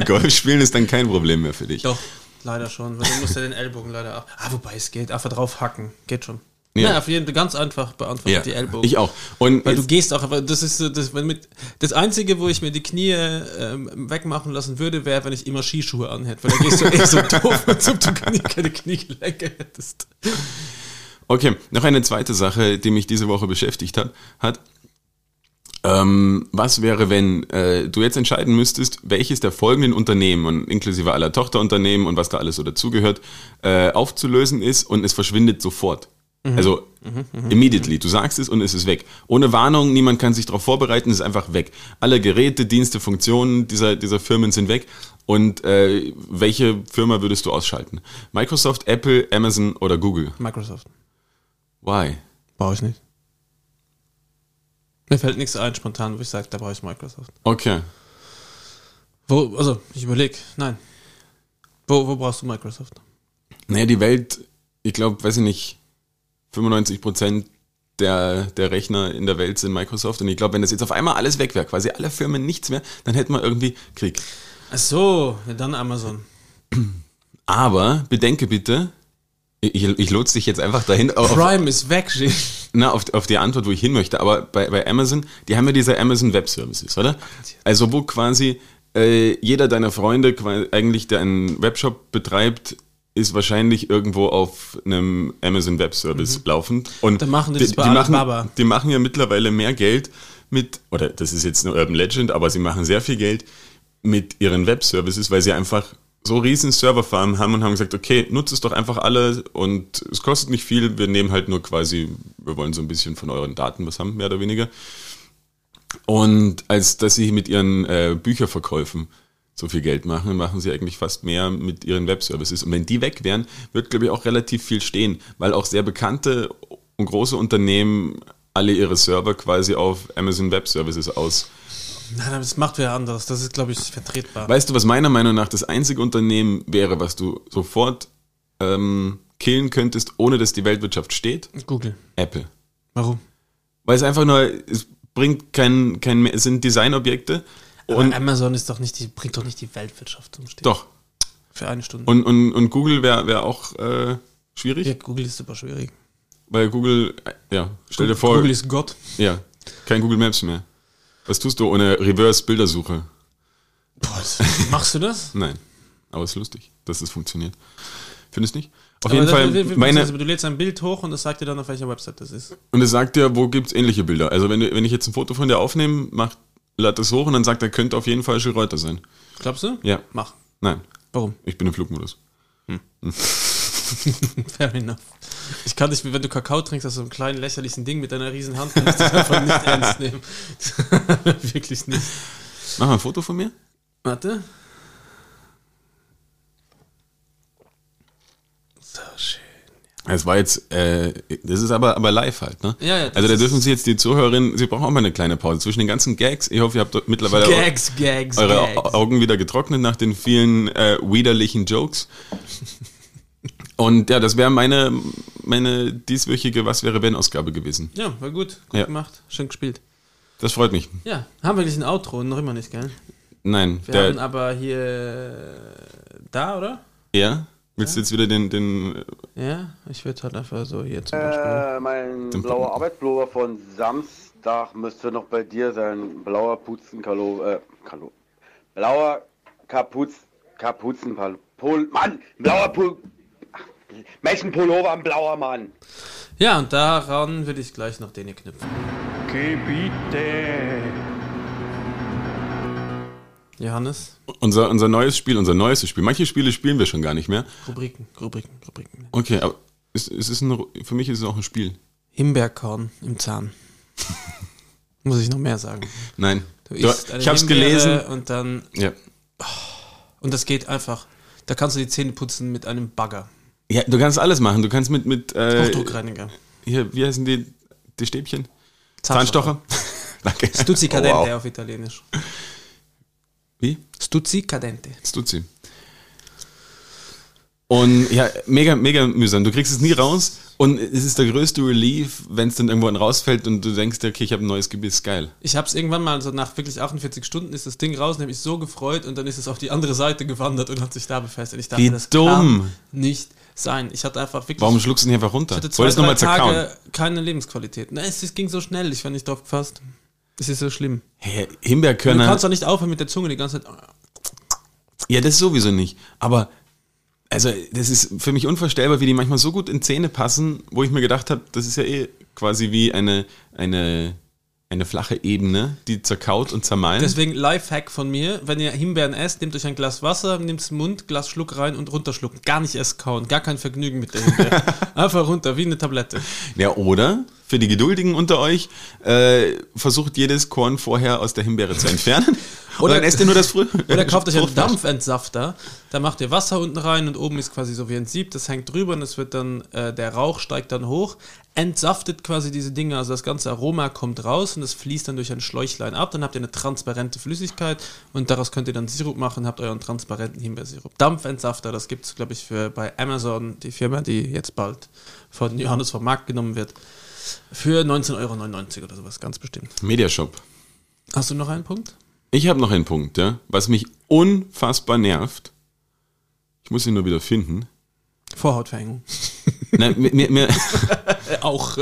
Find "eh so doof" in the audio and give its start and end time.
16.86-17.62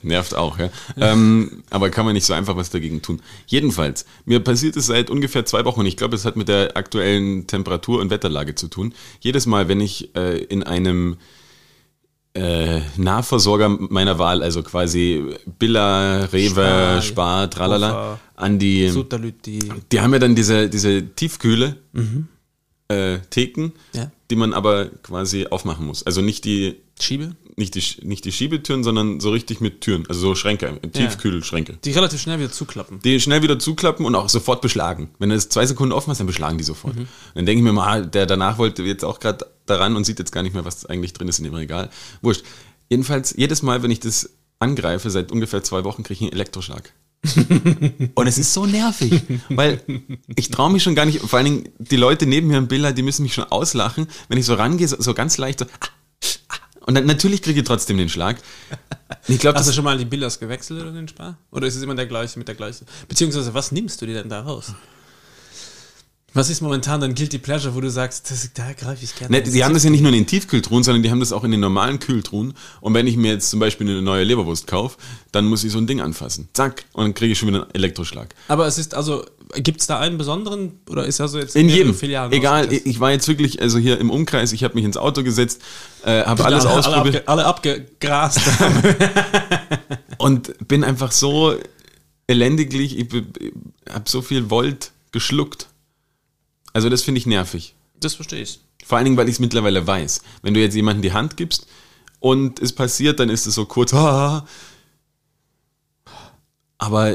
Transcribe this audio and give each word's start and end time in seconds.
nervt 0.00 0.36
auch, 0.36 0.60
ja. 0.60 0.70
ähm, 0.96 1.64
aber 1.70 1.90
kann 1.90 2.04
man 2.04 2.14
nicht 2.14 2.24
so 2.24 2.34
einfach 2.34 2.54
was 2.54 2.70
dagegen 2.70 3.02
tun. 3.02 3.20
Jedenfalls, 3.48 4.06
mir 4.26 4.38
passiert 4.38 4.76
es 4.76 4.86
seit 4.86 5.10
ungefähr 5.10 5.44
zwei 5.44 5.64
Wochen 5.64 5.80
und 5.80 5.86
ich 5.86 5.96
glaube, 5.96 6.14
es 6.14 6.24
hat 6.24 6.36
mit 6.36 6.46
der 6.46 6.76
aktuellen 6.76 7.48
Temperatur- 7.48 8.00
und 8.00 8.10
Wetterlage 8.10 8.54
zu 8.54 8.68
tun. 8.68 8.94
Jedes 9.18 9.46
Mal, 9.46 9.66
wenn 9.66 9.80
ich 9.80 10.14
äh, 10.14 10.38
in 10.38 10.62
einem 10.62 11.16
äh, 12.34 12.80
Nahversorger 12.96 13.68
meiner 13.68 14.18
Wahl, 14.18 14.42
also 14.42 14.62
quasi 14.62 15.24
Billa, 15.58 16.24
Rewe, 16.24 16.50
Spar, 16.50 17.02
Spar, 17.02 17.50
Tralala, 17.50 18.18
an 18.36 18.58
die, 18.58 18.88
Sutterlüt, 18.88 19.46
die 19.46 20.00
haben 20.00 20.12
ja 20.12 20.18
dann 20.18 20.34
diese, 20.34 20.68
diese 20.68 21.14
Tiefkühle 21.14 21.76
äh, 22.88 23.18
Theken, 23.30 23.72
Ja. 23.92 24.10
die 24.30 24.36
man 24.36 24.52
aber 24.52 24.86
quasi 25.02 25.46
aufmachen 25.46 25.86
muss. 25.86 26.04
Also 26.04 26.20
nicht 26.20 26.44
die, 26.44 26.76
Schiebe, 27.00 27.34
nicht 27.56 27.74
die, 27.74 28.06
nicht 28.06 28.24
die 28.24 28.32
Schiebetüren, 28.32 28.82
sondern 28.82 29.20
so 29.20 29.30
richtig 29.30 29.60
mit 29.60 29.80
Türen, 29.80 30.04
also 30.08 30.20
so 30.20 30.34
Schränke, 30.34 30.80
Tiefkühlschränke. 30.92 31.78
die 31.84 31.92
relativ 31.92 32.20
schnell 32.20 32.38
wieder 32.38 32.50
zuklappen. 32.50 33.00
Die 33.00 33.20
schnell 33.20 33.42
wieder 33.42 33.58
zuklappen 33.58 34.04
und 34.06 34.14
auch 34.14 34.28
sofort 34.28 34.60
beschlagen. 34.60 35.10
Wenn 35.18 35.28
du 35.28 35.36
es 35.36 35.48
zwei 35.48 35.66
Sekunden 35.66 35.92
offen 35.92 36.10
hast, 36.10 36.18
dann 36.18 36.26
beschlagen 36.26 36.58
die 36.58 36.64
sofort. 36.64 36.96
Dann 37.34 37.46
denke 37.46 37.60
ich 37.60 37.64
mir 37.64 37.72
mal, 37.72 37.86
ah, 37.86 38.00
der 38.00 38.26
danach 38.26 38.58
wollte 38.58 38.82
jetzt 38.82 39.04
auch 39.04 39.20
gerade 39.20 39.46
daran 39.66 39.96
und 39.96 40.04
sieht 40.04 40.18
jetzt 40.18 40.32
gar 40.32 40.42
nicht 40.42 40.54
mehr, 40.54 40.64
was 40.64 40.86
eigentlich 40.86 41.12
drin 41.12 41.28
ist 41.28 41.38
in 41.38 41.44
dem 41.44 41.54
Regal. 41.54 41.90
Wurscht. 42.22 42.44
Jedenfalls, 42.90 43.34
jedes 43.36 43.62
Mal, 43.62 43.82
wenn 43.82 43.90
ich 43.90 44.00
das 44.00 44.30
angreife, 44.58 45.10
seit 45.10 45.32
ungefähr 45.32 45.62
zwei 45.62 45.84
Wochen, 45.84 46.02
kriege 46.02 46.14
ich 46.14 46.22
einen 46.22 46.32
Elektroschlag. 46.32 46.92
und 48.14 48.26
es 48.26 48.36
ist 48.36 48.52
so 48.52 48.66
nervig, 48.66 49.22
weil 49.48 49.80
ich 50.36 50.50
traue 50.50 50.70
mich 50.70 50.82
schon 50.82 50.94
gar 50.94 51.06
nicht, 51.06 51.20
vor 51.20 51.38
allen 51.38 51.46
Dingen 51.46 51.68
die 51.78 51.96
Leute 51.96 52.26
neben 52.26 52.48
mir 52.48 52.58
im 52.58 52.68
Bilder, 52.68 52.92
die 52.92 53.02
müssen 53.02 53.22
mich 53.22 53.32
schon 53.32 53.44
auslachen, 53.44 54.08
wenn 54.28 54.36
ich 54.36 54.44
so 54.44 54.54
rangehe, 54.54 54.86
so, 54.86 55.00
so 55.00 55.14
ganz 55.14 55.38
leicht 55.38 55.60
so, 55.60 55.64
ah, 55.80 55.88
und 56.86 56.94
dann 56.94 57.06
natürlich 57.06 57.42
kriege 57.42 57.60
ich 57.60 57.66
trotzdem 57.66 57.96
den 57.96 58.08
Schlag. 58.08 58.36
Ich 59.28 59.38
glaube, 59.38 59.58
Hast 59.58 59.68
du 59.68 59.72
schon 59.72 59.84
mal 59.84 59.96
die 59.96 60.04
Billers 60.04 60.38
gewechselt 60.38 60.82
oder 60.82 60.92
den 60.92 61.08
Spar? 61.08 61.38
Oder 61.50 61.66
ist 61.66 61.76
es 61.76 61.82
immer 61.82 61.94
der 61.94 62.06
gleiche 62.06 62.38
mit 62.38 62.48
der 62.48 62.54
gleichen? 62.54 62.86
Beziehungsweise, 63.08 63.54
was 63.54 63.72
nimmst 63.72 64.02
du 64.02 64.06
dir 64.06 64.14
denn 64.14 64.28
da 64.28 64.40
raus? 64.40 64.74
Was 66.34 66.50
ist 66.50 66.60
momentan 66.60 67.00
dein 67.00 67.14
Guilty 67.14 67.38
Pleasure, 67.38 67.76
wo 67.76 67.80
du 67.80 67.88
sagst, 67.88 68.28
das, 68.28 68.50
da 68.54 68.72
greife 68.72 69.04
ich 69.04 69.14
gerne? 69.14 69.36
Ne, 69.36 69.42
die 69.44 69.62
haben 69.62 69.72
das 69.72 69.84
ja 69.84 69.90
nicht 69.90 70.00
nur 70.00 70.10
in 70.10 70.18
den 70.18 70.26
Tiefkühltruhen, 70.26 70.82
sondern 70.82 71.04
die 71.04 71.10
haben 71.12 71.20
das 71.20 71.32
auch 71.32 71.44
in 71.44 71.52
den 71.52 71.60
normalen 71.60 72.00
Kühltruhen. 72.00 72.54
Und 72.80 72.92
wenn 72.92 73.06
ich 73.06 73.16
mir 73.16 73.32
jetzt 73.32 73.50
zum 73.50 73.60
Beispiel 73.60 73.88
eine 73.88 74.02
neue 74.02 74.24
Leberwurst 74.24 74.66
kaufe, 74.66 74.98
dann 75.30 75.46
muss 75.46 75.62
ich 75.62 75.70
so 75.70 75.78
ein 75.78 75.86
Ding 75.86 76.00
anfassen. 76.00 76.48
Zack. 76.52 76.86
Und 76.92 77.04
dann 77.04 77.14
kriege 77.14 77.32
ich 77.32 77.38
schon 77.38 77.48
wieder 77.50 77.62
einen 77.62 77.74
Elektroschlag. 77.74 78.34
Aber 78.48 78.66
es 78.66 78.78
ist 78.78 78.94
also, 78.96 79.24
gibt 79.54 79.80
es 79.80 79.86
da 79.86 80.00
einen 80.00 80.18
besonderen 80.18 80.72
oder 80.90 81.06
ist 81.06 81.20
also 81.20 81.38
jetzt 81.38 81.54
In 81.54 81.68
jedem. 81.68 81.94
Filialen 81.94 82.32
Egal, 82.32 82.72
ich 82.72 82.98
war 82.98 83.12
jetzt 83.12 83.28
wirklich, 83.28 83.62
also 83.62 83.78
hier 83.78 84.00
im 84.00 84.10
Umkreis, 84.10 84.52
ich 84.52 84.64
habe 84.64 84.74
mich 84.74 84.84
ins 84.84 84.96
Auto 84.96 85.22
gesetzt, 85.22 85.62
äh, 86.04 86.24
habe 86.24 86.44
alles 86.44 86.66
alle, 86.66 86.78
ausprobiert 86.78 87.28
Alle, 87.28 87.44
abge, 87.46 87.70
alle 87.70 87.78
abgegrast. 87.78 88.40
und 90.18 90.66
bin 90.66 90.82
einfach 90.82 91.12
so 91.12 91.54
elendiglich, 92.26 92.98
ich, 92.98 93.06
habe 93.88 94.08
so 94.08 94.20
viel 94.20 94.50
Volt 94.50 94.90
geschluckt. 95.12 95.68
Also 96.74 96.90
das 96.90 97.02
finde 97.02 97.20
ich 97.20 97.26
nervig. 97.26 97.74
das 97.98 98.14
verstehe 98.14 98.42
ich. 98.42 98.60
Vor 98.84 98.98
allen 98.98 99.06
Dingen, 99.06 99.16
weil 99.16 99.28
ich 99.28 99.36
es 99.36 99.40
mittlerweile 99.40 99.86
weiß. 99.86 100.20
Wenn 100.42 100.52
du 100.52 100.60
jetzt 100.60 100.74
jemandem 100.74 101.00
die 101.00 101.14
Hand 101.14 101.38
gibst 101.38 101.66
und 102.20 102.60
es 102.60 102.74
passiert, 102.74 103.18
dann 103.18 103.30
ist 103.30 103.46
es 103.46 103.54
so 103.54 103.64
kurz. 103.64 103.94
Aber 103.94 104.46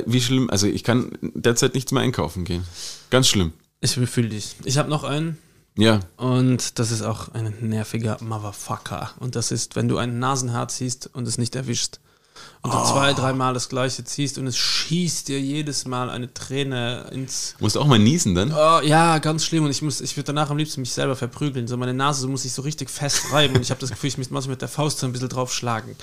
wie 0.07 0.22
schlimm, 0.22 0.49
also 0.49 0.66
ich 0.66 0.84
kann 0.84 1.12
derzeit 1.22 1.76
nichts 1.76 1.91
mehr 1.91 2.01
einkaufen 2.01 2.43
gehen. 2.43 2.64
Ganz 3.12 3.28
schlimm. 3.28 3.53
Ich 3.82 3.91
fühle 3.91 4.30
dich. 4.30 4.55
Ich 4.64 4.80
habe 4.80 4.89
noch 4.89 5.03
einen. 5.03 5.38
Ja, 5.78 5.99
Und 6.18 6.80
das 6.80 6.91
ist 6.91 7.03
auch 7.03 7.30
ein 7.30 7.53
nerviger 7.62 8.18
Motherfucker. 8.22 9.12
Und 9.20 9.36
das 9.36 9.51
ist, 9.51 9.76
wenn 9.76 9.88
du 9.88 9.97
ein 9.97 10.20
Nasenhaar 10.20 10.68
ziehst 10.68 11.10
und 11.14 11.28
es 11.28 11.38
nicht 11.38 11.55
erwischst. 11.55 12.01
Und 12.62 12.74
du 12.74 12.84
zwei, 12.84 13.14
dreimal 13.14 13.54
das 13.54 13.70
gleiche 13.70 14.04
ziehst 14.04 14.38
und 14.38 14.46
es 14.46 14.58
schießt 14.58 15.30
dir 15.30 15.40
jedes 15.40 15.86
Mal 15.86 16.10
eine 16.10 16.34
Träne 16.34 17.10
ins. 17.12 17.56
musst 17.60 17.78
auch 17.78 17.88
mal 17.88 18.00
niesen 18.00 18.36
dann. 18.36 18.52
Oh, 18.52 18.82
ja, 18.82 19.20
ganz 19.20 19.46
schlimm. 19.46 19.64
Und 19.64 19.72
ich 19.72 19.82
muss, 19.82 20.02
ich 20.02 20.18
würde 20.18 20.26
danach 20.26 20.50
am 20.50 20.58
liebsten 20.58 20.82
mich 20.82 20.92
selber 20.92 21.16
verprügeln. 21.16 21.70
So 21.70 21.78
meine 21.78 21.94
Nase 21.94 22.22
so 22.22 22.28
muss 22.28 22.44
ich 22.44 22.52
so 22.52 22.62
richtig 22.62 22.90
fest 22.90 23.32
reiben. 23.32 23.56
Und 23.56 23.62
ich 23.62 23.72
habe 23.72 23.80
das 23.80 23.92
Gefühl, 23.92 24.10
ich 24.10 24.18
muss 24.18 24.30
manchmal 24.30 24.54
mit 24.54 24.62
der 24.62 24.68
Faust 24.68 25.00
so 25.00 25.06
ein 25.06 25.14
bisschen 25.14 25.30
drauf 25.30 25.54
schlagen. 25.54 25.96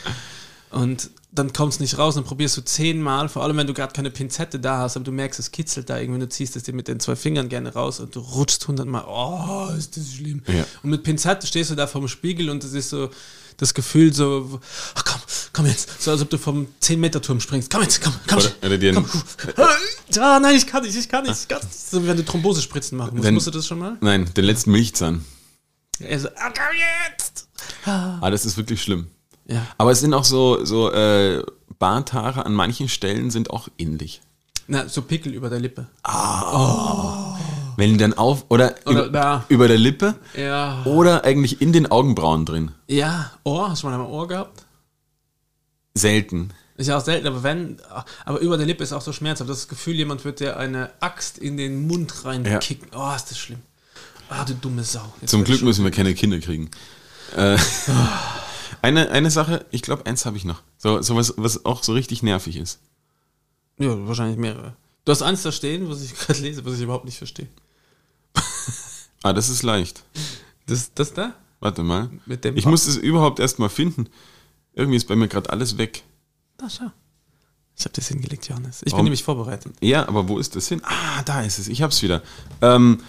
Und 0.71 1.11
dann 1.31 1.53
kommt 1.53 1.75
es 1.75 1.81
nicht 1.81 1.99
raus, 1.99 2.17
dann 2.17 2.25
probierst 2.25 2.57
du 2.57 2.63
zehnmal, 2.63 3.29
vor 3.29 3.43
allem 3.43 3.57
wenn 3.57 3.67
du 3.67 3.75
gerade 3.75 3.93
keine 3.93 4.11
Pinzette 4.11 4.59
da 4.59 4.79
hast, 4.79 4.97
aber 4.97 5.05
du 5.05 5.13
merkst, 5.13 5.39
es 5.39 5.53
kitzelt 5.53 5.89
da 5.89 5.99
irgendwie, 5.99 6.21
du 6.21 6.29
ziehst 6.29 6.57
es 6.57 6.65
dir 6.65 6.73
mit 6.73 6.89
den 6.89 6.99
zwei 6.99 7.15
Fingern 7.15 7.49
gerne 7.49 7.73
raus 7.73 8.01
und 8.01 8.15
du 8.17 8.21
rutschst 8.21 8.67
hundertmal, 8.67 9.05
oh, 9.07 9.69
ist 9.77 9.97
das 9.97 10.15
schlimm. 10.15 10.43
Ja. 10.49 10.65
Und 10.83 10.91
mit 10.91 11.03
Pinzette 11.03 11.47
stehst 11.47 11.71
du 11.71 11.75
da 11.75 11.87
vorm 11.87 12.09
Spiegel 12.09 12.51
und 12.51 12.65
es 12.65 12.73
ist 12.73 12.91
so 12.91 13.11
das 13.59 13.73
Gefühl 13.75 14.13
so, 14.13 14.61
ach 14.95 15.05
komm, 15.05 15.21
komm 15.53 15.67
jetzt, 15.67 16.03
so 16.03 16.11
als 16.11 16.21
ob 16.23 16.31
du 16.31 16.39
vom 16.39 16.67
10-Meter-Turm 16.83 17.41
springst, 17.41 17.71
komm 17.73 17.83
jetzt, 17.83 18.03
komm, 18.03 18.13
komm, 18.27 18.39
Oder, 18.63 18.79
dir 18.79 18.95
komm. 18.95 19.07
Ah, 20.21 20.39
nein, 20.41 20.57
ich 20.57 20.67
kann 20.67 20.83
nicht, 20.83 20.97
ich 20.97 21.09
kann 21.09 21.25
nicht, 21.25 21.41
ich 21.43 21.49
kann 21.49 21.61
nicht. 21.63 21.75
So 21.91 22.03
wie 22.03 22.07
wenn 22.09 22.17
du 22.17 22.25
Thrombosespritzen 22.25 22.97
machen 22.99 23.15
musst. 23.15 23.25
Wenn- 23.25 23.35
Musst 23.35 23.47
du 23.47 23.51
das 23.51 23.67
schon 23.67 23.79
mal? 23.79 23.97
Nein, 24.01 24.33
den 24.35 24.45
letzten 24.45 24.73
Milchzahn. 24.73 25.25
Er 25.99 26.21
so, 26.21 26.29
ah, 26.29 26.51
komm 26.55 26.77
jetzt! 27.11 27.49
Ah, 27.87 28.31
das 28.31 28.45
ist 28.45 28.57
wirklich 28.57 28.83
schlimm. 28.83 29.07
Ja. 29.47 29.67
Aber 29.79 29.93
es 29.93 30.01
sind 30.01 30.13
auch 30.13 30.25
so, 30.25 30.65
so 30.65 30.91
äh, 30.93 31.43
Barthaare 31.79 32.45
an 32.45 32.53
manchen 32.53 32.89
Stellen 32.89 33.31
sind 33.31 33.51
auch 33.51 33.69
ähnlich. 33.79 34.21
Na, 34.67 34.89
so 34.89 35.01
Pickel 35.03 35.33
über 35.33 35.49
der 35.49 35.61
Lippe. 35.61 35.87
Wenn 37.77 37.93
die 37.93 37.97
dann 37.99 38.15
auf, 38.15 38.47
oder, 38.49 38.75
Oder 38.87 39.07
über, 39.07 39.45
über 39.49 39.69
der 39.69 39.79
Lippe 39.79 40.15
Ja. 40.37 40.83
oder 40.85 41.25
eigentlich 41.25 41.61
in 41.61 41.73
den 41.73 41.87
Augenbrauen 41.91 42.45
drin. 42.47 42.73
Ja, 42.89 43.33
Ohr, 43.45 43.71
hast 43.71 43.83
du 43.83 43.89
mal 43.89 43.95
ein 43.95 44.01
Ohr 44.01 44.27
gehabt? 44.29 44.65
Selten. 45.95 46.51
Ist 46.77 46.89
ja 46.89 46.99
auch 46.99 47.05
selten, 47.05 47.27
aber 47.27 47.43
wenn, 47.43 47.79
aber 48.25 48.39
über 48.41 48.59
der 48.59 48.67
Lippe 48.67 48.83
ist 48.85 48.93
auch 48.93 49.01
so 49.01 49.13
schmerzhaft. 49.13 49.49
Das 49.49 49.67
Gefühl, 49.69 49.95
jemand 49.95 50.25
wird 50.25 50.41
dir 50.41 50.59
eine 50.59 50.91
Axt 51.01 51.39
in 51.39 51.57
den 51.57 51.87
Mund 51.87 52.25
reinkicken. 52.25 52.89
Oh, 52.95 53.13
ist 53.17 53.31
das 53.31 53.39
schlimm. 53.39 53.61
Ah, 54.29 54.45
du 54.45 54.55
dumme 54.55 54.85
Sau. 54.85 55.13
Jetzt 55.21 55.31
Zum 55.31 55.45
Glück 55.45 55.63
müssen 55.63 55.85
wir 55.85 55.91
keine 55.91 56.15
Kinder 56.15 56.39
kriegen. 56.39 56.71
Äh, 57.35 57.57
eine, 58.83 59.11
eine 59.11 59.31
Sache, 59.31 59.65
ich 59.71 59.83
glaube, 59.83 60.05
eins 60.05 60.27
habe 60.27 60.37
ich 60.37 60.45
noch. 60.45 60.63
So, 60.77 61.01
so 61.01 61.17
was, 61.17 61.35
was 61.37 61.65
auch 61.65 61.83
so 61.83 61.93
richtig 61.93 62.23
nervig 62.23 62.57
ist. 62.57 62.79
Ja, 63.79 64.07
wahrscheinlich 64.07 64.37
mehrere. 64.39 64.75
Du 65.05 65.13
hast 65.13 65.23
eins 65.23 65.43
da 65.43 65.53
stehen, 65.53 65.89
was 65.89 66.03
ich 66.03 66.15
gerade 66.19 66.41
lese, 66.41 66.65
was 66.65 66.75
ich 66.75 66.83
überhaupt 66.83 67.05
nicht 67.07 67.17
verstehe. 67.19 67.49
Ah, 69.27 69.33
das 69.33 69.49
ist 69.49 69.63
leicht. 69.65 70.05
Das, 70.67 70.93
das 70.95 71.13
da? 71.13 71.33
Warte 71.59 71.83
mal. 71.83 72.11
Mit 72.27 72.45
dem 72.45 72.57
ich 72.57 72.63
Bach. 72.65 72.71
muss 72.71 72.87
es 72.87 72.97
überhaupt 72.97 73.41
erst 73.41 73.59
mal 73.59 73.69
finden. 73.69 74.09
Irgendwie 74.75 74.97
ist 74.97 75.09
bei 75.09 75.17
mir 75.17 75.27
gerade 75.27 75.51
alles 75.51 75.79
weg. 75.79 76.05
Da, 76.59 76.71
schau. 76.71 76.93
Ich 77.77 77.85
habe 77.85 77.93
das 77.95 78.07
hingelegt, 78.09 78.49
Johannes. 78.49 78.83
Ich 78.85 78.93
Warum? 78.93 78.99
bin 79.01 79.05
nämlich 79.07 79.25
vorbereitet. 79.25 79.75
Ja, 79.81 80.07
aber 80.09 80.29
wo 80.29 80.39
ist 80.39 80.55
das 80.55 80.69
hin? 80.69 80.81
Ah, 80.85 81.23
da 81.25 81.43
ist 81.43 81.59
es. 81.59 81.67
Ich 81.67 81.83
hab's 81.83 82.01
wieder. 82.03 82.23
Ähm, 82.63 83.01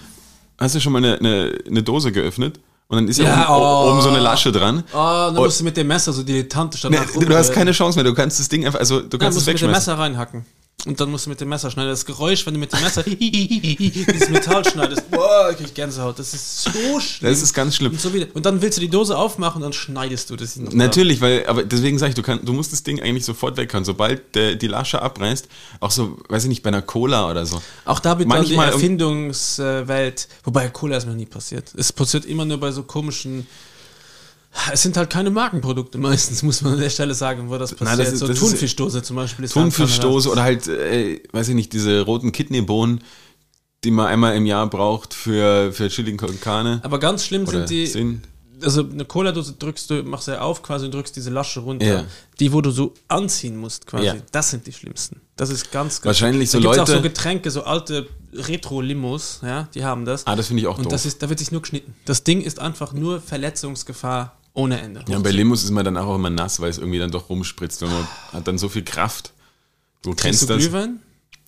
hast 0.57 0.73
du 0.75 0.79
schon 0.81 0.91
mal 0.93 0.99
eine, 0.99 1.19
eine, 1.19 1.57
eine 1.67 1.83
Dose 1.83 2.11
geöffnet? 2.11 2.59
Und 2.87 2.95
dann 2.97 3.07
ist 3.07 3.17
ja, 3.19 3.25
Ja, 3.25 3.49
oben, 3.55 3.63
oh. 3.65 3.91
oben 3.91 4.01
so 4.01 4.09
eine 4.09 4.19
Lasche 4.19 4.51
dran. 4.51 4.83
Oh, 4.91 4.95
dann 4.95 5.35
musst 5.35 5.59
du 5.59 5.65
mit 5.65 5.77
dem 5.77 5.87
Messer 5.87 6.13
so 6.13 6.23
dilettantisch 6.23 6.81
danach 6.81 7.05
du, 7.11 7.19
du 7.19 7.35
hast 7.37 7.51
keine 7.53 7.73
Chance 7.73 7.97
mehr. 7.97 8.05
Du 8.05 8.13
kannst 8.15 8.39
das 8.39 8.49
Ding 8.49 8.65
einfach, 8.65 8.79
also 8.79 9.01
du 9.01 9.17
kannst 9.19 9.37
es 9.37 9.45
musst 9.45 9.47
du 9.47 9.51
mit 9.51 9.61
dem 9.61 9.67
wegschmeißen. 9.69 9.93
Messer 9.93 9.99
reinhacken. 9.99 10.45
Und 10.87 10.99
dann 10.99 11.11
musst 11.11 11.25
du 11.25 11.29
mit 11.29 11.41
dem 11.41 11.49
Messer 11.49 11.69
schneiden. 11.69 11.89
Das 11.89 12.05
Geräusch, 12.05 12.45
wenn 12.45 12.53
du 12.53 12.59
mit 12.59 12.71
dem 12.71 12.81
Messer 12.81 13.03
dieses 13.07 14.29
Metall 14.29 14.63
schneidest, 14.63 15.11
boah, 15.11 15.49
ich 15.51 15.57
krieg 15.57 15.75
Gänsehaut. 15.75 16.17
Das 16.17 16.33
ist 16.33 16.63
so 16.63 16.99
schlimm. 16.99 17.29
Das 17.29 17.41
ist 17.41 17.53
ganz 17.53 17.75
schlimm. 17.75 17.91
und, 17.91 17.99
so 17.99 18.13
wieder. 18.13 18.27
und 18.33 18.45
dann 18.45 18.61
willst 18.61 18.77
du 18.77 18.81
die 18.81 18.89
Dose 18.89 19.17
aufmachen 19.17 19.57
und 19.57 19.63
dann 19.63 19.73
schneidest 19.73 20.29
du 20.29 20.35
das. 20.35 20.55
Natürlich, 20.55 21.19
weil, 21.19 21.45
aber 21.47 21.63
deswegen 21.63 21.99
sage 21.99 22.11
ich, 22.11 22.15
du, 22.15 22.21
kann, 22.21 22.39
du 22.43 22.53
musst 22.53 22.71
das 22.71 22.83
Ding 22.83 23.01
eigentlich 23.01 23.25
sofort 23.25 23.57
weghauen. 23.57 23.83
Sobald 23.83 24.33
der, 24.35 24.55
die 24.55 24.67
Lasche 24.67 25.01
abreißt, 25.01 25.47
auch 25.81 25.91
so, 25.91 26.17
weiß 26.29 26.43
ich 26.43 26.49
nicht, 26.49 26.63
bei 26.63 26.69
einer 26.69 26.81
Cola 26.81 27.29
oder 27.29 27.45
so. 27.45 27.61
Auch 27.85 27.99
da 27.99 28.15
bitte 28.15 28.41
die 28.43 28.55
Erfindungswelt, 28.55 30.27
wobei 30.43 30.69
Cola 30.69 30.97
ist 30.97 31.05
noch 31.05 31.15
nie 31.15 31.25
passiert. 31.25 31.73
Es 31.75 31.91
passiert 31.91 32.25
immer 32.25 32.45
nur 32.45 32.59
bei 32.59 32.71
so 32.71 32.83
komischen. 32.83 33.45
Es 34.71 34.81
sind 34.81 34.97
halt 34.97 35.09
keine 35.09 35.29
Markenprodukte 35.29 35.97
meistens, 35.97 36.41
muss 36.43 36.61
man 36.61 36.73
an 36.73 36.79
der 36.79 36.89
Stelle 36.89 37.13
sagen, 37.13 37.49
wo 37.49 37.57
das 37.57 37.73
passiert. 37.75 37.99
das 37.99 38.13
ist- 38.13 38.19
so 38.19 38.27
das 38.27 38.39
Thunfischdose 38.39 39.03
zum 39.03 39.15
Beispiel. 39.15 39.45
Ist 39.45 39.53
Thunfischdose 39.53 40.29
oder 40.31 40.43
halt, 40.43 40.67
äh, 40.67 41.21
weiß 41.31 41.49
ich 41.49 41.55
nicht, 41.55 41.73
diese 41.73 42.01
roten 42.01 42.31
Kidneybohnen, 42.31 43.01
die 43.83 43.91
man 43.91 44.07
einmal 44.07 44.35
im 44.35 44.45
Jahr 44.45 44.67
braucht 44.69 45.13
für, 45.13 45.71
für 45.71 45.89
Chili 45.89 46.17
con 46.17 46.39
Carne. 46.41 46.79
Aber 46.83 46.99
ganz 46.99 47.23
schlimm 47.25 47.45
sind 47.45 47.69
die. 47.69 47.85
Sinn. 47.87 48.23
Also 48.63 48.81
eine 48.83 49.05
Cola-Dose 49.05 49.53
drückst 49.59 49.91
du, 49.91 50.01
machst 50.01 50.27
du 50.27 50.41
auf 50.41 50.63
quasi 50.63 50.85
und 50.85 50.93
drückst 50.95 51.15
diese 51.15 51.29
Lasche 51.29 51.59
runter. 51.59 51.85
Ja. 51.85 52.03
Die, 52.39 52.51
wo 52.51 52.59
du 52.61 52.71
so 52.71 52.95
anziehen 53.07 53.55
musst 53.55 53.85
quasi. 53.85 54.05
Ja. 54.07 54.15
Das 54.31 54.49
sind 54.49 54.65
die 54.65 54.73
schlimmsten. 54.73 55.21
Das 55.35 55.51
ist 55.51 55.71
ganz, 55.71 56.01
ganz 56.01 56.05
Wahrscheinlich 56.05 56.49
so 56.49 56.57
da 56.57 56.63
gibt's 56.63 56.77
Leute- 56.79 56.91
auch 56.91 56.95
so 56.95 57.01
Getränke, 57.03 57.51
so 57.51 57.63
alte 57.63 58.07
Retro-Limos, 58.33 59.41
ja, 59.43 59.67
die 59.75 59.83
haben 59.85 60.05
das. 60.05 60.25
Ah, 60.25 60.35
das 60.35 60.47
finde 60.47 60.61
ich 60.61 60.67
auch 60.67 60.77
und 60.79 60.85
doof. 60.85 60.91
das 60.91 61.05
ist, 61.05 61.21
da 61.21 61.29
wird 61.29 61.37
sich 61.37 61.51
nur 61.51 61.61
geschnitten. 61.61 61.93
Das 62.05 62.23
Ding 62.23 62.41
ist 62.41 62.57
einfach 62.59 62.93
nur 62.93 63.21
Verletzungsgefahr 63.21 64.36
ohne 64.57 64.81
Ende. 64.81 65.05
Ja, 65.07 65.19
bei 65.19 65.31
Limos 65.31 65.63
ist 65.63 65.71
man 65.71 65.85
dann 65.85 65.97
auch 65.97 66.15
immer 66.15 66.29
nass, 66.29 66.59
weil 66.59 66.69
es 66.69 66.77
irgendwie 66.79 66.99
dann 66.99 67.11
doch 67.11 67.29
rumspritzt 67.29 67.83
und 67.83 67.91
man 67.91 68.07
hat 68.33 68.47
dann 68.47 68.57
so 68.57 68.69
viel 68.69 68.83
Kraft. 68.83 69.31
Du 70.01 70.09
Trinkst 70.13 70.23
kennst 70.23 70.41
du 70.43 70.45
das. 70.47 70.57
Glühwein? 70.57 70.99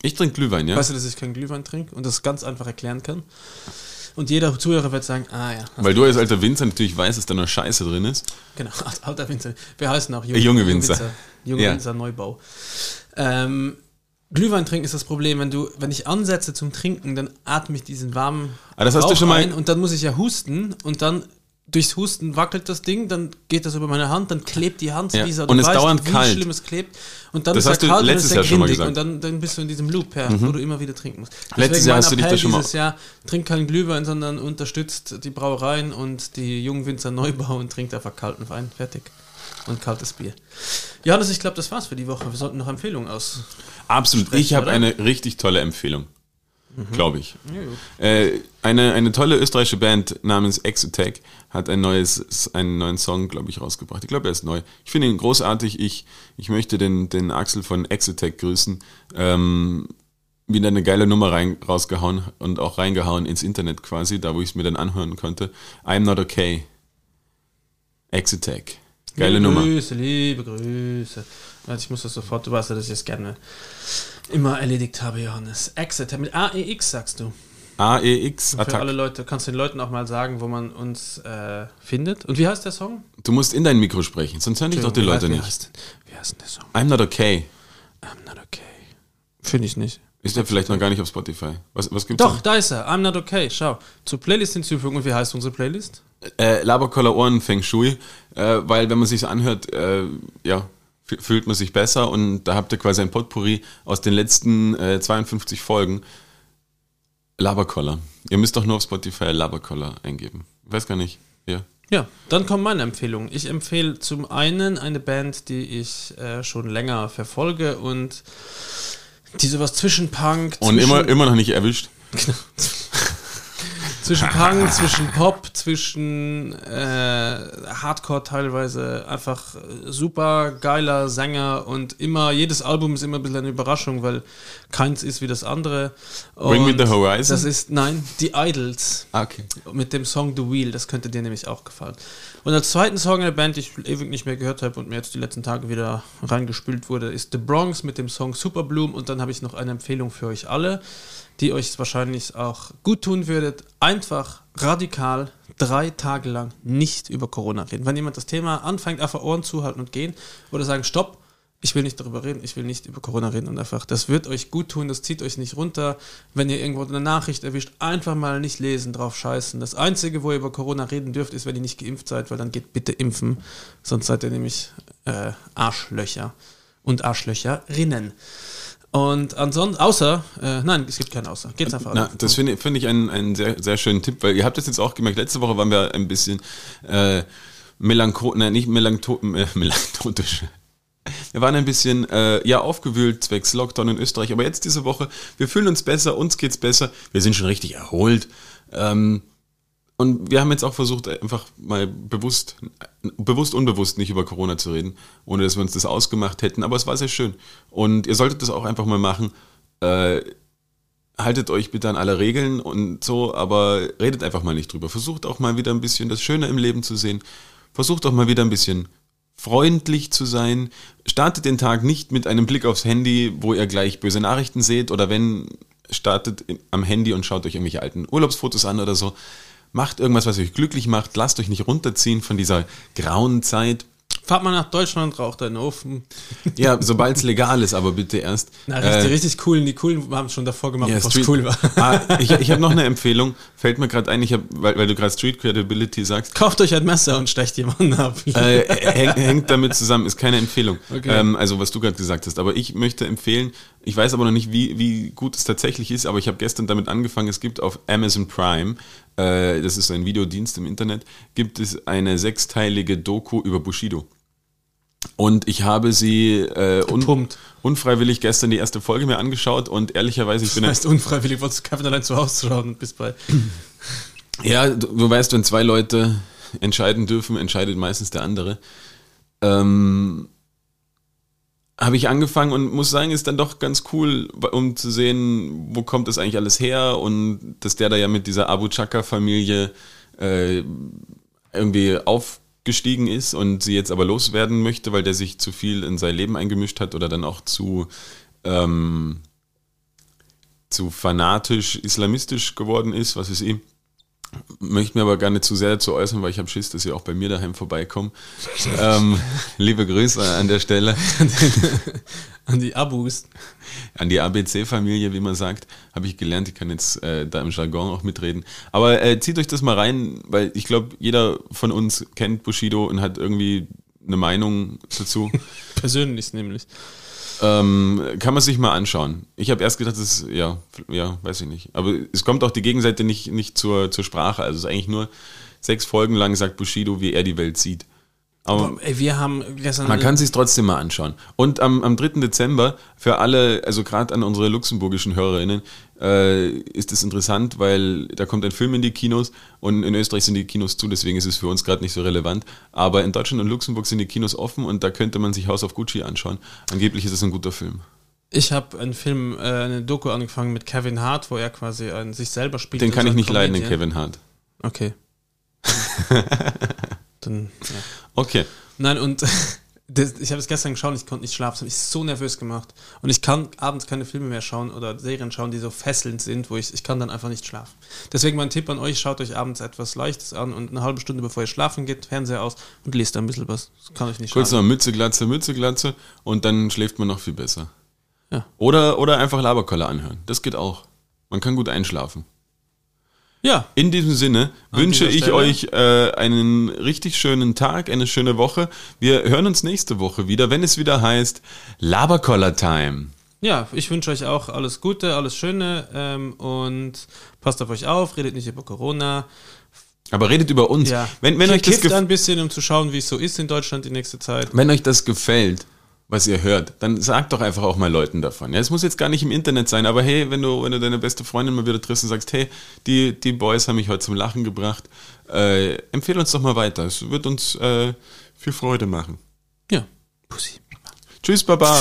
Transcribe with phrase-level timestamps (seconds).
[0.02, 0.76] Ich trinke Glühwein, ja.
[0.76, 3.24] Weißt du, dass ich keinen Glühwein trinke und das ganz einfach erklären kann?
[4.16, 7.26] Und jeder Zuhörer wird sagen, ah ja, Weil du als alter Winzer natürlich weißt, dass
[7.26, 8.26] da nur Scheiße drin ist.
[8.56, 9.54] Genau, alter Winzer.
[9.78, 11.12] Wir heißen auch Äh, junge Winzer.
[11.46, 11.72] Junge Ja.
[11.74, 12.40] Winzer Neubau.
[13.16, 13.78] Ähm,
[14.32, 17.84] Glühwein trinken ist das Problem, wenn du, wenn ich ansetze zum Trinken, dann atme ich
[17.84, 20.76] diesen warmen Ah, das hast du schon mal- ein und dann muss ich ja husten
[20.84, 21.24] und dann
[21.72, 25.14] durchs Husten wackelt das Ding, dann geht das über meine Hand, dann klebt die Hand
[25.14, 25.26] Ja.
[25.26, 26.34] wie so, Und es weißt, dauernd wie kalt.
[26.34, 26.98] schlimm es klebt
[27.32, 28.86] und dann Das ist hast du er kalt letztes und ist Jahr schon mal gesagt.
[28.86, 28.88] Mhm.
[28.90, 31.34] und dann, dann bist du in diesem Loop, ja, wo du immer wieder trinken musst.
[31.56, 32.96] Letztes Jahr hast du dich da schon mal- dieses Jahr,
[33.28, 38.16] trink keinen Glühwein, sondern unterstützt die Brauereien und die jungen Winzer Neubau und trinkt einfach
[38.16, 39.04] kalten Wein, fertig.
[39.68, 40.34] Und kaltes Bier.
[41.04, 42.26] Johannes, ich glaube, das war's für die Woche.
[42.32, 43.42] Wir sollten noch Empfehlungen aus.
[43.88, 44.34] Absolut.
[44.34, 46.06] Ich habe eine richtig tolle Empfehlung.
[46.92, 47.36] Glaube ich.
[47.98, 53.50] Äh, eine, eine tolle österreichische Band namens Exotech hat ein neues, einen neuen Song, glaube
[53.50, 54.04] ich, rausgebracht.
[54.04, 54.62] Ich glaube, er ist neu.
[54.86, 55.80] Ich finde ihn großartig.
[55.80, 56.06] Ich,
[56.38, 58.80] ich möchte den, den Axel von Exotech grüßen.
[59.16, 59.88] Ähm,
[60.48, 64.50] wieder eine geile Nummer rein, rausgehauen und auch reingehauen ins Internet quasi, da wo ich
[64.50, 65.52] es mir dann anhören konnte.
[65.86, 66.64] I'm not okay.
[68.12, 68.80] Exotech.
[69.16, 69.62] Geile liebe Nummer.
[69.62, 71.24] Grüße, liebe Grüße.
[71.68, 73.36] Also ich muss das sofort, du weißt ja, dass ich es gerne
[74.30, 75.72] immer erledigt habe, Johannes.
[75.76, 77.32] Exit, mit AEX sagst du.
[77.78, 78.92] AEX Für alle Attack.
[78.94, 82.26] Leute, kannst du den Leuten auch mal sagen, wo man uns äh, findet.
[82.26, 83.04] Und wie heißt der Song?
[83.24, 85.34] Du musst in dein Mikro sprechen, sonst hören dich doch die Wie Leute heißt- wie
[85.34, 85.46] nicht.
[85.46, 86.64] Heißt, denn- wie heißt denn der Song?
[86.74, 87.46] I'm not okay.
[88.02, 88.62] I'm not okay.
[89.42, 90.02] Finde ich nicht.
[90.22, 91.54] Ist der vielleicht noch gar nicht auf Spotify?
[91.74, 92.90] Was, was gibt's Doch, da ist er.
[92.90, 93.50] I'm not okay.
[93.50, 93.80] Schau.
[94.04, 94.98] Zur Playlist hinzufügen.
[94.98, 96.02] Und wie heißt unsere Playlist?
[96.38, 97.98] Äh, Laberkoller Ohren Feng Shui,
[98.36, 100.04] äh, weil wenn man sich anhört, äh,
[100.44, 100.68] ja,
[101.20, 105.00] fühlt man sich besser und da habt ihr quasi ein Potpourri aus den letzten äh,
[105.00, 106.02] 52 Folgen.
[107.38, 108.00] Laberkoller.
[108.30, 110.46] Ihr müsst doch nur auf Spotify Laberkoller eingeben.
[110.66, 111.20] Ich weiß gar nicht.
[111.46, 111.64] Ja.
[111.92, 113.30] Ja, dann kommt meine Empfehlung.
[113.32, 118.24] Ich empfehle zum einen eine Band, die ich äh, schon länger verfolge und
[119.42, 121.90] die sowas zwischen Punk, Und zwischen, immer, immer noch nicht erwischt.
[124.02, 127.38] zwischen Punk, zwischen Pop, zwischen äh,
[127.74, 133.38] Hardcore teilweise einfach äh, super geiler Sänger und immer, jedes Album ist immer ein bisschen
[133.38, 134.24] eine Überraschung, weil
[134.72, 135.92] keins ist wie das andere.
[136.36, 137.36] Bring Me Und the Horizon?
[137.36, 139.08] Das ist, nein, die Idols.
[139.12, 139.44] Ah, okay.
[139.74, 141.96] Mit dem Song The Wheel, das könnte dir nämlich auch gefallen.
[142.44, 144.96] Und als zweiten Song der Band, die ich ewig nicht mehr gehört habe und mir
[144.96, 148.94] jetzt die letzten Tage wieder reingespült wurde, ist The Bronx mit dem Song Super Bloom.
[148.94, 150.82] Und dann habe ich noch eine Empfehlung für euch alle,
[151.40, 153.64] die euch wahrscheinlich auch gut tun würdet.
[153.80, 157.86] Einfach radikal drei Tage lang nicht über Corona reden.
[157.86, 160.14] Wenn jemand das Thema anfängt, einfach Ohren zuhalten und gehen
[160.52, 161.20] oder sagen, stopp,
[161.62, 164.28] ich will nicht darüber reden, ich will nicht über Corona reden und einfach, das wird
[164.28, 165.98] euch gut tun, das zieht euch nicht runter.
[166.34, 169.60] Wenn ihr irgendwo eine Nachricht erwischt, einfach mal nicht lesen, drauf scheißen.
[169.60, 172.38] Das Einzige, wo ihr über Corona reden dürft, ist, wenn ihr nicht geimpft seid, weil
[172.38, 173.40] dann geht bitte impfen,
[173.84, 174.72] sonst seid ihr nämlich
[175.04, 176.34] äh, Arschlöcher
[176.84, 178.14] und Arschlöcherinnen.
[178.92, 181.54] Und ansonsten, außer, äh, nein, es gibt keinen Außer.
[181.56, 184.46] Geht's einfach Na, das finde find ich einen, einen sehr, sehr schönen Tipp, weil ihr
[184.46, 186.42] habt das jetzt auch gemerkt, letzte Woche waren wir ein bisschen
[186.88, 187.24] äh,
[187.78, 190.44] melancho nein, nicht melancho äh, melancholisch.
[191.32, 195.08] Wir waren ein bisschen äh, ja aufgewühlt zwecks Lockdown in Österreich, aber jetzt diese Woche,
[195.38, 198.28] wir fühlen uns besser, uns geht's besser, wir sind schon richtig erholt.
[198.72, 199.22] Ähm,
[200.00, 202.56] und wir haben jetzt auch versucht, einfach mal bewusst,
[203.18, 204.96] bewusst, unbewusst nicht über Corona zu reden,
[205.26, 206.64] ohne dass wir uns das ausgemacht hätten.
[206.64, 207.34] Aber es war sehr schön.
[207.70, 209.34] Und ihr solltet das auch einfach mal machen.
[209.82, 210.22] Äh,
[211.18, 214.88] haltet euch bitte an alle Regeln und so, aber redet einfach mal nicht drüber.
[214.88, 217.22] Versucht auch mal wieder ein bisschen das Schöne im Leben zu sehen.
[217.74, 218.88] Versucht auch mal wieder ein bisschen
[219.36, 220.70] freundlich zu sein.
[221.06, 224.92] Startet den Tag nicht mit einem Blick aufs Handy, wo ihr gleich böse Nachrichten seht
[224.92, 225.50] oder wenn,
[225.90, 229.14] startet am Handy und schaut euch irgendwelche alten Urlaubsfotos an oder so.
[229.72, 231.16] Macht irgendwas, was euch glücklich macht.
[231.16, 232.66] Lasst euch nicht runterziehen von dieser
[232.96, 233.86] grauen Zeit.
[234.30, 236.04] Fahrt mal nach Deutschland, raucht einen Ofen.
[236.56, 238.52] Ja, sobald es legal ist, aber bitte erst.
[238.68, 239.66] Na, richtig, äh, richtig coolen.
[239.66, 241.58] Die coolen haben es schon davor gemacht, ja, bevor es cool war.
[241.78, 243.34] Ah, ich ich habe noch eine Empfehlung.
[243.56, 246.36] Fällt mir gerade ein, ich hab, weil, weil du gerade Street Credibility sagst.
[246.36, 248.18] Kauft euch ein Messer und stecht jemanden ab.
[248.26, 250.78] Äh, häng, hängt damit zusammen, ist keine Empfehlung.
[250.94, 251.10] Okay.
[251.10, 252.38] Ähm, also was du gerade gesagt hast.
[252.40, 253.52] Aber ich möchte empfehlen,
[253.84, 256.68] ich weiß aber noch nicht, wie, wie gut es tatsächlich ist, aber ich habe gestern
[256.68, 258.76] damit angefangen, es gibt auf Amazon Prime,
[259.20, 261.04] äh, das ist ein Videodienst im Internet,
[261.36, 264.08] gibt es eine sechsteilige Doku über Bushido.
[265.16, 267.28] Und ich habe sie äh, un
[267.62, 271.66] unfreiwillig gestern die erste Folge mir angeschaut und ehrlicherweise ich bin das heißt unfreiwillig, wolltest
[271.66, 273.14] du Kevin allein zu Hause schauen bis bei.
[274.42, 276.16] Ja, du, du, weißt, wenn zwei Leute
[276.62, 278.58] entscheiden dürfen, entscheidet meistens der andere.
[279.42, 280.30] Ähm,
[281.80, 285.84] habe ich angefangen und muss sagen, ist dann doch ganz cool, um zu sehen, wo
[285.84, 289.72] kommt das eigentlich alles her und dass der da ja mit dieser Abu Chaka-Familie
[290.20, 290.64] äh,
[291.54, 295.84] irgendwie auf gestiegen ist und sie jetzt aber loswerden möchte, weil der sich zu viel
[295.84, 297.88] in sein Leben eingemischt hat oder dann auch zu,
[298.44, 299.22] ähm,
[300.70, 303.62] zu fanatisch islamistisch geworden ist, was ist ihm.
[304.60, 306.92] Möchte mir aber gar nicht zu sehr dazu äußern, weil ich habe Schiss, dass sie
[306.92, 308.12] auch bei mir daheim vorbeikommen.
[308.80, 309.20] ähm,
[309.58, 310.96] liebe Grüße an der Stelle.
[312.46, 313.24] an die Abus.
[313.98, 316.48] An die ABC-Familie, wie man sagt, habe ich gelernt.
[316.48, 318.46] Ich kann jetzt äh, da im Jargon auch mitreden.
[318.72, 322.86] Aber äh, zieht euch das mal rein, weil ich glaube, jeder von uns kennt Bushido
[322.86, 323.68] und hat irgendwie
[324.06, 325.32] eine Meinung dazu.
[325.76, 326.68] Persönlich nämlich.
[327.42, 329.26] Ähm, kann man sich mal anschauen.
[329.36, 330.58] Ich habe erst gedacht, das ist, ja,
[330.90, 331.70] ja, weiß ich nicht.
[331.74, 334.44] Aber es kommt auch die Gegenseite nicht, nicht zur, zur Sprache.
[334.44, 335.10] Also es ist eigentlich nur
[335.62, 337.86] sechs Folgen lang sagt Bushido, wie er die Welt sieht.
[338.46, 339.44] Aber ey, wir haben
[339.88, 341.14] man kann sich trotzdem mal anschauen.
[341.36, 342.20] Und am, am 3.
[342.20, 345.62] Dezember für alle, also gerade an unsere luxemburgischen Hörerinnen,
[346.00, 350.26] äh, ist es interessant, weil da kommt ein Film in die Kinos und in Österreich
[350.26, 352.46] sind die Kinos zu, deswegen ist es für uns gerade nicht so relevant.
[352.72, 355.64] Aber in Deutschland und Luxemburg sind die Kinos offen und da könnte man sich House
[355.64, 356.38] of Gucci anschauen.
[356.72, 357.82] Angeblich ist es ein guter Film.
[358.32, 362.14] Ich habe einen Film, äh, eine Doku angefangen mit Kevin Hart, wo er quasi an
[362.14, 362.82] sich selber spielt.
[362.82, 364.20] Den kann ich nicht leiden, den Kevin Hart.
[364.62, 364.94] Okay.
[367.22, 367.76] Dann, ja.
[368.14, 368.46] Okay.
[368.78, 369.24] Nein, und
[369.92, 372.38] das, ich habe es gestern geschaut, ich konnte nicht schlafen, das hat mich so nervös
[372.38, 372.74] gemacht.
[373.02, 376.50] Und ich kann abends keine Filme mehr schauen oder Serien schauen, die so fesselnd sind,
[376.52, 377.74] wo ich, ich kann dann einfach nicht schlafen.
[378.14, 381.24] Deswegen mein Tipp an euch, schaut euch abends etwas Leichtes an und eine halbe Stunde
[381.24, 383.72] bevor ihr schlafen geht, Fernseher aus und lest ein bisschen was.
[383.80, 387.20] Das kann euch nicht Kurz noch Mütze, Glatze, Mütze, Glatze und dann schläft man noch
[387.20, 387.70] viel besser.
[388.32, 388.46] Ja.
[388.58, 390.20] Oder, oder einfach Laberkolle anhören.
[390.28, 390.86] Das geht auch.
[391.30, 392.26] Man kann gut einschlafen.
[393.42, 393.66] Ja.
[393.76, 395.36] In diesem Sinne An wünsche ich Stelle.
[395.36, 398.70] euch äh, einen richtig schönen Tag, eine schöne Woche.
[399.00, 401.42] Wir hören uns nächste Woche wieder, wenn es wieder heißt
[401.80, 403.08] Labercollar Time.
[403.42, 407.08] Ja, ich wünsche euch auch alles Gute, alles Schöne ähm, und
[407.40, 409.26] passt auf euch auf, redet nicht über Corona.
[410.12, 410.90] Aber redet über uns.
[410.90, 411.08] Ja.
[411.22, 413.86] Wenn, wenn euch das ein bisschen, um zu schauen, wie es so ist in Deutschland
[413.86, 414.50] die nächste Zeit.
[414.52, 415.66] Wenn euch das gefällt,
[416.10, 418.52] was ihr hört, dann sagt doch einfach auch mal Leuten davon.
[418.52, 420.80] Ja, es muss jetzt gar nicht im Internet sein, aber hey, wenn du, wenn du
[420.80, 422.50] deine beste Freundin mal wieder triffst und sagst, hey,
[422.88, 424.90] die, die Boys haben mich heute zum Lachen gebracht,
[425.32, 426.86] äh, empfehle uns doch mal weiter.
[426.86, 427.94] Es wird uns äh,
[428.36, 429.20] viel Freude machen.
[429.72, 429.86] Ja,
[430.28, 430.60] Pussy.
[431.22, 431.78] Tschüss, Baba.